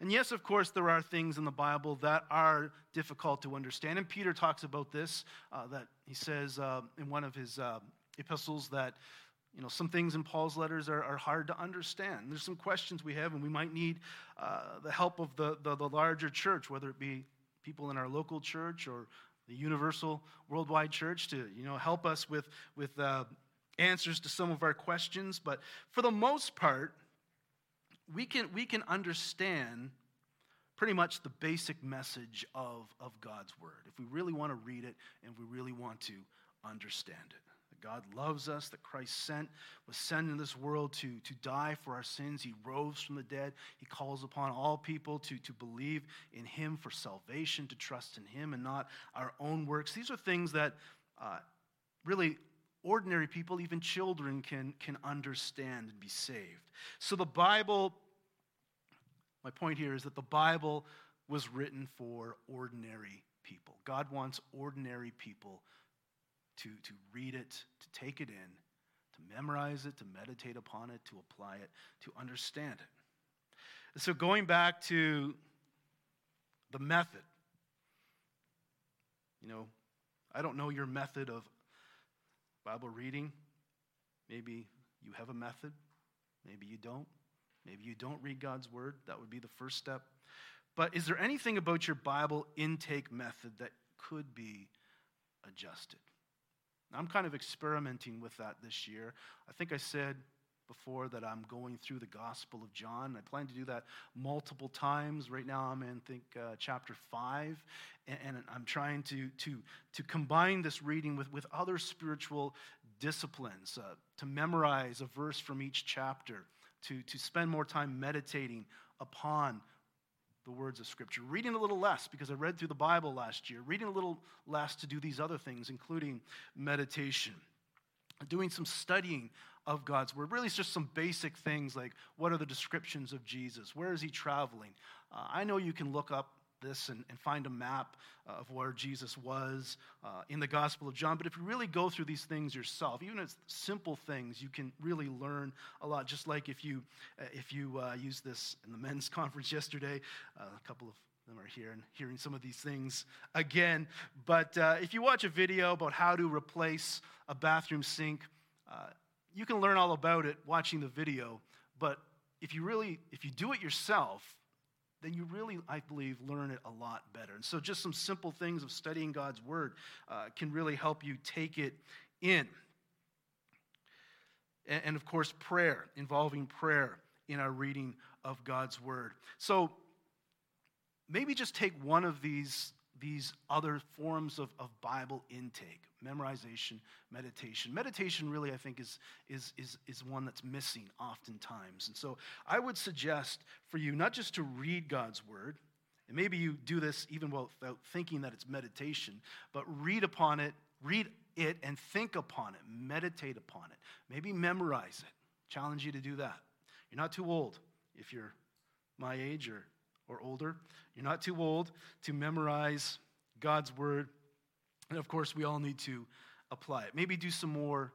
And 0.01 0.11
yes, 0.11 0.33
of 0.33 0.43
course, 0.43 0.71
there 0.71 0.89
are 0.91 1.03
things 1.03 1.39
in 1.39 1.45
the 1.45 1.51
Bible 1.51 1.97
that 1.97 2.25
are 2.31 2.73
difficult 2.93 3.43
to 3.43 3.55
understand. 3.55 3.99
And 3.99 4.09
Peter 4.09 4.33
talks 4.33 4.63
about 4.63 4.93
this, 4.93 5.25
uh, 5.53 5.67
that 5.69 5.87
he 6.07 6.15
says 6.15 6.59
uh, 6.59 6.83
in 6.99 7.09
one 7.09 7.25
of 7.25 7.35
his 7.35 7.59
uh, 7.59 7.81
epistles 8.19 8.69
that 8.69 8.95
you 9.55 9.63
know 9.63 9.69
some 9.69 9.89
things 9.89 10.15
in 10.15 10.23
paul's 10.23 10.57
letters 10.57 10.89
are, 10.89 11.03
are, 11.03 11.17
hard 11.17 11.47
to 11.47 11.61
understand 11.61 12.27
there's 12.29 12.43
some 12.43 12.57
questions 12.57 13.05
we 13.05 13.15
have 13.15 13.33
and 13.33 13.43
we 13.43 13.49
might 13.49 13.73
need 13.73 13.99
uh, 14.39 14.79
the 14.85 14.93
help 14.93 15.19
of 15.19 15.35
the, 15.37 15.57
the, 15.63 15.75
the, 15.77 15.89
larger 15.89 16.31
church 16.31 16.71
whether 16.71 16.91
it 16.91 16.99
be 16.99 17.25
people 17.65 17.91
in 17.91 17.97
our 17.97 18.09
local 18.09 18.41
church 18.41 18.87
or 18.87 19.07
the 19.49 19.55
universal 19.55 20.23
worldwide 20.49 20.91
church 20.91 21.29
to 21.29 21.49
you 21.57 21.65
know 21.65 21.77
help 21.77 22.07
us 22.07 22.31
with 22.31 22.49
with 22.77 22.97
uh, 22.99 23.25
answers 23.79 24.21
to 24.21 24.29
some 24.29 24.51
of 24.51 24.63
our 24.63 24.75
questions 24.75 25.39
but 25.39 25.61
for 25.91 26.03
the 26.03 26.11
most 26.11 26.55
part 26.55 26.95
we 28.15 28.27
can 28.27 28.53
we 28.53 28.67
can 28.67 28.83
understand 28.89 29.91
pretty 30.77 30.93
much 30.93 31.23
the 31.23 31.29
basic 31.29 31.83
message 31.83 32.47
of, 32.55 32.87
of 33.01 33.13
god's 33.21 33.53
word 33.61 33.87
if 33.87 33.99
we 33.99 34.05
really 34.11 34.33
want 34.33 34.51
to 34.51 34.57
read 34.57 34.85
it 34.85 34.95
and 35.25 35.35
we 35.39 35.45
really 35.45 35.73
want 35.73 36.01
to 36.01 36.15
understand 36.65 37.19
it 37.31 37.43
That 37.71 37.81
God 37.81 38.03
loves 38.15 38.49
us, 38.49 38.69
that 38.69 38.83
Christ 38.83 39.25
sent, 39.25 39.49
was 39.87 39.97
sent 39.97 40.31
in 40.31 40.37
this 40.37 40.57
world 40.57 40.93
to, 40.95 41.19
to 41.21 41.35
die 41.43 41.77
for 41.83 41.95
our 41.95 42.03
sins. 42.03 42.43
He 42.43 42.55
rose 42.65 43.01
from 43.01 43.17
the 43.17 43.23
dead. 43.23 43.53
He 43.79 43.87
calls 43.87 44.25
upon 44.25 44.51
all 44.51 44.77
people 44.77 45.19
to, 45.21 45.39
to 45.39 45.53
believe 45.53 46.03
in 46.33 46.45
Him 46.45 46.77
for 46.77 46.91
salvation, 46.91 47.67
to 47.69 47.75
trust 47.77 48.19
in 48.19 48.25
Him 48.25 48.55
and 48.55 48.63
not 48.63 48.89
our 49.15 49.33
own 49.41 49.67
works. 49.67 49.93
These 49.93 50.11
are 50.11 50.17
things 50.17 50.53
that 50.53 50.75
uh, 51.21 51.39
really 52.05 52.39
ordinary 52.83 53.27
people, 53.27 53.61
even 53.61 53.81
children, 53.81 54.43
can, 54.43 54.75
can 54.81 54.97
understand 55.05 55.89
and 55.91 56.01
be 56.01 56.09
saved. 56.09 56.69
So 56.99 57.17
the 57.17 57.27
Bible, 57.27 57.93
my 59.45 59.51
point 59.51 59.79
here 59.79 59.95
is 59.95 60.03
that 60.05 60.15
the 60.15 60.23
Bible 60.23 60.87
was 61.29 61.53
written 61.53 61.89
for 61.97 62.37
ordinary 62.49 63.23
people. 63.43 63.77
God 63.85 64.11
wants 64.11 64.41
ordinary 64.53 65.13
people 65.19 65.63
to, 66.59 66.69
to 66.69 66.93
read 67.13 67.35
it, 67.35 67.51
to 67.51 68.01
take 68.01 68.21
it 68.21 68.29
in, 68.29 68.35
to 69.15 69.35
memorize 69.35 69.87
it, 69.87 69.97
to 69.99 70.05
meditate 70.15 70.57
upon 70.57 70.91
it, 70.91 71.01
to 71.11 71.17
apply 71.31 71.57
it, 71.57 71.71
to 72.05 72.13
understand 72.19 72.75
it. 72.75 74.01
So, 74.01 74.15
going 74.15 74.47
back 74.47 74.83
to 74.83 75.35
the 76.71 76.79
method, 76.79 77.23
you 79.43 79.49
know, 79.49 79.67
I 80.33 80.43
don't 80.43 80.57
know 80.57 80.69
your 80.69 80.87
method 80.87 81.29
of 81.29 81.43
Bible 82.65 82.89
reading. 82.89 83.33
Maybe 84.29 84.67
you 85.03 85.13
have 85.13 85.29
a 85.29 85.35
method, 85.35 85.73
maybe 86.47 86.67
you 86.67 86.77
don't. 86.77 87.07
Maybe 87.67 87.85
you 87.85 87.95
don't 87.95 88.23
read 88.23 88.41
God's 88.41 88.73
word. 88.73 88.95
That 89.07 89.21
would 89.21 89.29
be 89.29 89.39
the 89.39 89.49
first 89.59 89.77
step. 89.77 90.03
But 90.77 90.97
is 90.97 91.07
there 91.07 91.19
anything 91.19 91.59
about 91.59 91.87
your 91.87 91.95
Bible 91.95 92.47
intake 92.57 93.13
method 93.13 93.53
that 93.59 93.73
could 93.99 94.35
be 94.35 94.69
adjusted? 95.47 95.99
I'm 96.93 97.07
kind 97.07 97.27
of 97.27 97.35
experimenting 97.35 98.21
with 98.21 98.37
that 98.39 98.57
this 98.63 98.89
year. 98.89 99.15
I 99.49 99.53
think 99.53 99.73
I 99.73 99.77
said 99.77 100.17
before 100.71 101.09
that 101.09 101.25
I'm 101.25 101.45
going 101.49 101.81
through 101.83 101.99
the 101.99 102.07
Gospel 102.07 102.61
of 102.63 102.73
John. 102.73 103.17
I 103.19 103.29
plan 103.29 103.49
to 103.49 103.53
do 103.53 103.65
that 103.65 103.85
multiple 104.15 104.69
times. 104.69 105.29
Right 105.29 105.47
now, 105.47 105.63
I'm 105.63 105.83
in, 105.83 106.01
think, 106.07 106.23
uh, 106.37 106.55
chapter 106.61 106.95
5, 107.11 107.57
and, 108.07 108.19
and, 108.25 108.37
I'm 108.55 108.65
trying 108.65 109.03
to, 109.05 109.29
to, 109.39 109.57
to 109.95 110.03
combine 110.05 110.63
this 110.63 110.81
reading 110.81 111.17
with, 111.17 111.31
with 111.33 111.45
other 111.53 111.77
spiritual 111.77 112.55
disciplines, 113.01 113.79
uh, 113.83 113.95
to 114.19 114.27
memorize 114.27 115.01
a 115.01 115.07
verse 115.07 115.41
from 115.41 115.61
each 115.61 115.87
chapter, 115.87 116.45
to, 116.87 117.03
to 117.03 117.19
spend 117.19 117.51
more 117.51 117.65
time 117.65 117.99
meditating 117.99 118.65
upon 119.01 119.61
the 120.45 120.53
words 120.53 120.79
of 120.79 120.87
Scripture. 120.87 121.23
Reading 121.29 121.55
a 121.55 121.59
little 121.59 121.81
less 121.81 122.07
because 122.07 122.31
I 122.31 122.35
read 122.35 122.59
through 122.59 122.69
the 122.69 122.75
Bible 122.75 123.13
last 123.13 123.51
year. 123.51 123.61
Reading 123.67 123.89
a 123.89 123.91
little 123.91 124.19
less 124.47 124.77
to 124.77 124.87
do 124.87 125.01
these 125.01 125.19
other 125.19 125.37
things, 125.37 125.69
including 125.69 126.21
meditation. 126.57 127.35
Doing 128.29 128.51
some 128.51 128.67
studying 128.67 129.31
of 129.67 129.85
God's 129.85 130.15
word. 130.17 130.33
Really, 130.33 130.47
it's 130.47 130.57
just 130.57 130.73
some 130.73 130.89
basic 130.95 131.37
things 131.37 131.77
like 131.77 131.93
what 132.17 132.33
are 132.33 132.39
the 132.39 132.47
descriptions 132.47 133.13
of 133.13 133.25
Jesus? 133.25 133.75
Where 133.77 133.93
is 133.93 134.01
he 134.01 134.09
traveling? 134.09 134.71
Uh, 135.13 135.27
I 135.33 135.45
know 135.45 135.57
you 135.57 135.73
can 135.73 135.93
look 135.93 136.11
up 136.11 136.29
this 136.63 136.89
and, 136.89 137.05
and 137.09 137.19
find 137.19 137.47
a 137.47 137.51
map 137.51 137.97
uh, 138.29 138.41
of 138.41 138.51
where 138.51 138.73
Jesus 138.73 139.17
was 139.17 139.79
uh, 140.05 140.23
in 140.29 140.41
the 140.41 140.47
Gospel 140.47 140.89
of 140.89 140.95
John, 140.95 141.17
but 141.17 141.27
if 141.27 141.37
you 141.37 141.43
really 141.43 141.67
go 141.67 141.89
through 141.89 142.05
these 142.05 142.25
things 142.25 142.55
yourself, 142.55 143.03
even 143.03 143.19
as 143.19 143.37
simple 143.47 143.97
things, 143.97 144.43
you 144.43 144.49
can 144.49 144.73
really 144.81 145.09
learn 145.09 145.53
a 145.81 145.87
lot. 145.87 146.07
Just 146.07 146.29
like 146.29 146.49
if 146.49 146.65
you 146.65 146.83
uh, 147.19 147.25
if 147.33 147.53
you 147.53 147.81
uh, 147.81 147.95
use 147.95 148.21
this 148.21 148.57
in 148.67 148.73
the 148.73 148.79
men's 148.79 149.09
conference 149.21 149.53
yesterday, 149.53 150.01
a 150.39 150.67
couple 150.67 150.89
of 150.89 150.95
them 151.27 151.39
are 151.39 151.47
here 151.47 151.71
and 151.71 151.83
hearing 151.93 152.17
some 152.17 152.35
of 152.35 152.43
these 152.43 152.57
things 152.57 153.05
again. 153.35 153.87
But 154.27 154.57
if 154.57 154.93
you 154.93 155.03
watch 155.03 155.25
a 155.25 155.29
video 155.29 155.73
about 155.73 155.93
how 155.93 156.17
to 156.17 156.33
replace 156.33 157.01
a 157.29 157.35
bathroom 157.35 157.83
sink, 157.83 158.21
you 159.35 159.47
can 159.47 159.61
learn 159.61 159.77
all 159.77 159.93
about 159.93 160.27
it 160.27 160.37
watching 160.47 160.81
the 160.81 160.89
video, 160.89 161.41
but 161.79 161.99
if 162.41 162.55
you 162.55 162.63
really, 162.65 162.99
if 163.13 163.25
you 163.25 163.31
do 163.31 163.53
it 163.53 163.61
yourself, 163.63 164.23
then 165.03 165.15
you 165.15 165.25
really, 165.25 165.59
I 165.69 165.81
believe, 165.81 166.17
learn 166.27 166.51
it 166.51 166.59
a 166.65 166.71
lot 166.71 167.03
better. 167.13 167.35
And 167.35 167.45
so, 167.45 167.61
just 167.61 167.83
some 167.83 167.93
simple 167.93 168.33
things 168.33 168.63
of 168.63 168.71
studying 168.71 169.13
God's 169.13 169.43
Word 169.43 169.73
uh, 170.09 170.27
can 170.37 170.53
really 170.53 170.75
help 170.75 171.05
you 171.05 171.17
take 171.25 171.59
it 171.59 171.75
in. 172.21 172.47
And, 174.67 174.83
and, 174.85 174.97
of 174.97 175.05
course, 175.05 175.33
prayer, 175.39 175.87
involving 175.97 176.47
prayer 176.47 176.99
in 177.29 177.41
our 177.41 177.51
reading 177.51 177.95
of 178.25 178.43
God's 178.45 178.81
Word. 178.81 179.13
So, 179.39 179.71
maybe 181.09 181.35
just 181.35 181.55
take 181.55 181.73
one 181.83 182.05
of 182.05 182.21
these 182.21 182.73
these 183.01 183.33
other 183.49 183.81
forms 183.97 184.39
of, 184.39 184.51
of 184.59 184.69
Bible 184.81 185.25
intake 185.31 185.91
memorization, 186.05 186.79
meditation. 187.13 187.73
Meditation, 187.75 188.31
really, 188.31 188.53
I 188.53 188.57
think, 188.57 188.81
is, 188.81 188.99
is, 189.29 189.53
is, 189.59 189.79
is 189.87 190.05
one 190.05 190.25
that's 190.25 190.43
missing 190.43 190.89
oftentimes. 190.99 191.89
And 191.89 191.97
so 191.97 192.17
I 192.47 192.59
would 192.59 192.79
suggest 192.79 193.41
for 193.69 193.79
you 193.79 193.93
not 193.93 194.13
just 194.13 194.35
to 194.37 194.43
read 194.43 194.89
God's 194.89 195.27
word, 195.27 195.59
and 196.09 196.17
maybe 196.17 196.37
you 196.37 196.55
do 196.65 196.81
this 196.81 197.07
even 197.11 197.31
without 197.31 197.79
thinking 197.93 198.23
that 198.23 198.33
it's 198.33 198.49
meditation, 198.49 199.21
but 199.53 199.65
read 199.81 200.03
upon 200.03 200.41
it, 200.41 200.55
read 200.83 201.09
it, 201.37 201.57
and 201.63 201.79
think 201.79 202.17
upon 202.17 202.55
it, 202.55 202.61
meditate 202.69 203.37
upon 203.37 203.65
it. 203.71 203.77
Maybe 204.13 204.33
memorize 204.33 205.05
it. 205.07 205.13
Challenge 205.49 205.85
you 205.85 205.93
to 205.93 206.01
do 206.01 206.17
that. 206.17 206.39
You're 206.91 207.01
not 207.01 207.13
too 207.13 207.31
old 207.31 207.59
if 207.97 208.13
you're 208.13 208.35
my 208.99 209.15
age 209.15 209.49
or 209.49 209.65
or 210.11 210.21
older. 210.23 210.57
You're 210.97 211.05
not 211.05 211.23
too 211.23 211.41
old 211.41 211.71
to 212.03 212.13
memorize 212.13 212.99
God's 213.39 213.77
word. 213.77 214.09
And 214.91 214.99
of 214.99 215.09
course, 215.09 215.37
we 215.37 215.45
all 215.45 215.61
need 215.61 215.79
to 215.81 216.05
apply 216.51 216.85
it. 216.85 216.91
Maybe 216.95 217.17
do 217.17 217.31
some 217.31 217.51
more 217.51 217.93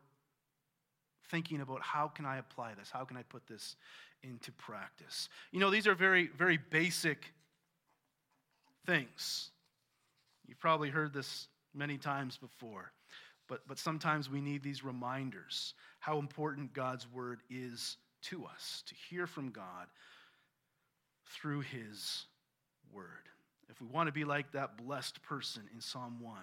thinking 1.30 1.62
about 1.62 1.82
how 1.82 2.08
can 2.08 2.26
I 2.26 2.38
apply 2.38 2.74
this? 2.76 2.90
How 2.90 3.04
can 3.04 3.18
I 3.18 3.24
put 3.24 3.46
this 3.48 3.76
into 4.24 4.52
practice? 4.54 5.28
You 5.52 5.60
know, 5.60 5.70
these 5.70 5.88
are 5.88 5.96
very, 5.96 6.30
very 6.38 6.58
basic 6.58 7.34
things. 8.86 9.50
You've 10.48 10.60
probably 10.60 10.90
heard 10.90 11.14
this 11.14 11.48
many 11.74 11.98
times 11.98 12.38
before, 12.38 12.92
but, 13.48 13.68
but 13.68 13.78
sometimes 13.78 14.30
we 14.30 14.40
need 14.40 14.64
these 14.64 14.84
reminders 14.84 15.74
how 16.00 16.20
important 16.20 16.74
God's 16.74 17.12
word 17.12 17.42
is 17.50 17.98
to 18.24 18.46
us, 18.46 18.84
to 18.88 18.96
hear 19.10 19.28
from 19.28 19.50
God, 19.50 19.88
through 21.26 21.62
his 21.62 22.26
word. 22.94 23.06
If 23.70 23.82
we 23.82 23.88
want 23.88 24.08
to 24.08 24.14
be 24.14 24.26
like 24.26 24.52
that 24.52 24.78
blessed 24.78 25.22
person 25.24 25.64
in 25.74 25.82
Psalm 25.82 26.20
1, 26.22 26.36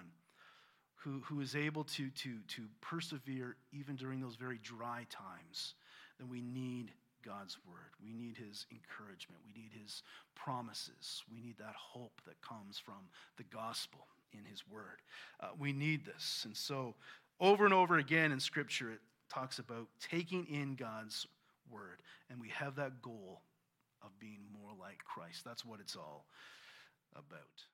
who, 0.95 1.21
who 1.25 1.41
is 1.41 1.55
able 1.55 1.83
to, 1.83 2.09
to, 2.09 2.37
to 2.47 2.63
persevere 2.81 3.55
even 3.71 3.95
during 3.95 4.21
those 4.21 4.35
very 4.35 4.59
dry 4.61 5.05
times, 5.09 5.75
then 6.19 6.29
we 6.29 6.41
need 6.41 6.91
God's 7.25 7.57
word. 7.67 7.91
We 8.03 8.13
need 8.13 8.37
his 8.37 8.65
encouragement. 8.71 9.41
We 9.45 9.61
need 9.61 9.71
his 9.81 10.03
promises. 10.35 11.23
We 11.31 11.41
need 11.41 11.57
that 11.57 11.75
hope 11.75 12.21
that 12.25 12.41
comes 12.41 12.77
from 12.77 13.09
the 13.37 13.43
gospel 13.43 14.07
in 14.33 14.45
his 14.49 14.63
word. 14.69 15.01
Uh, 15.39 15.49
we 15.57 15.73
need 15.73 16.05
this. 16.05 16.43
And 16.45 16.55
so, 16.55 16.95
over 17.39 17.65
and 17.65 17.73
over 17.73 17.97
again 17.97 18.31
in 18.31 18.39
Scripture, 18.39 18.91
it 18.91 18.99
talks 19.29 19.59
about 19.59 19.87
taking 19.99 20.45
in 20.45 20.75
God's 20.75 21.27
word. 21.71 22.01
And 22.29 22.39
we 22.39 22.49
have 22.49 22.75
that 22.75 23.01
goal 23.01 23.41
of 24.03 24.11
being 24.19 24.41
more 24.53 24.71
like 24.79 24.99
Christ. 25.05 25.43
That's 25.45 25.65
what 25.65 25.79
it's 25.79 25.95
all 25.95 26.25
about. 27.15 27.72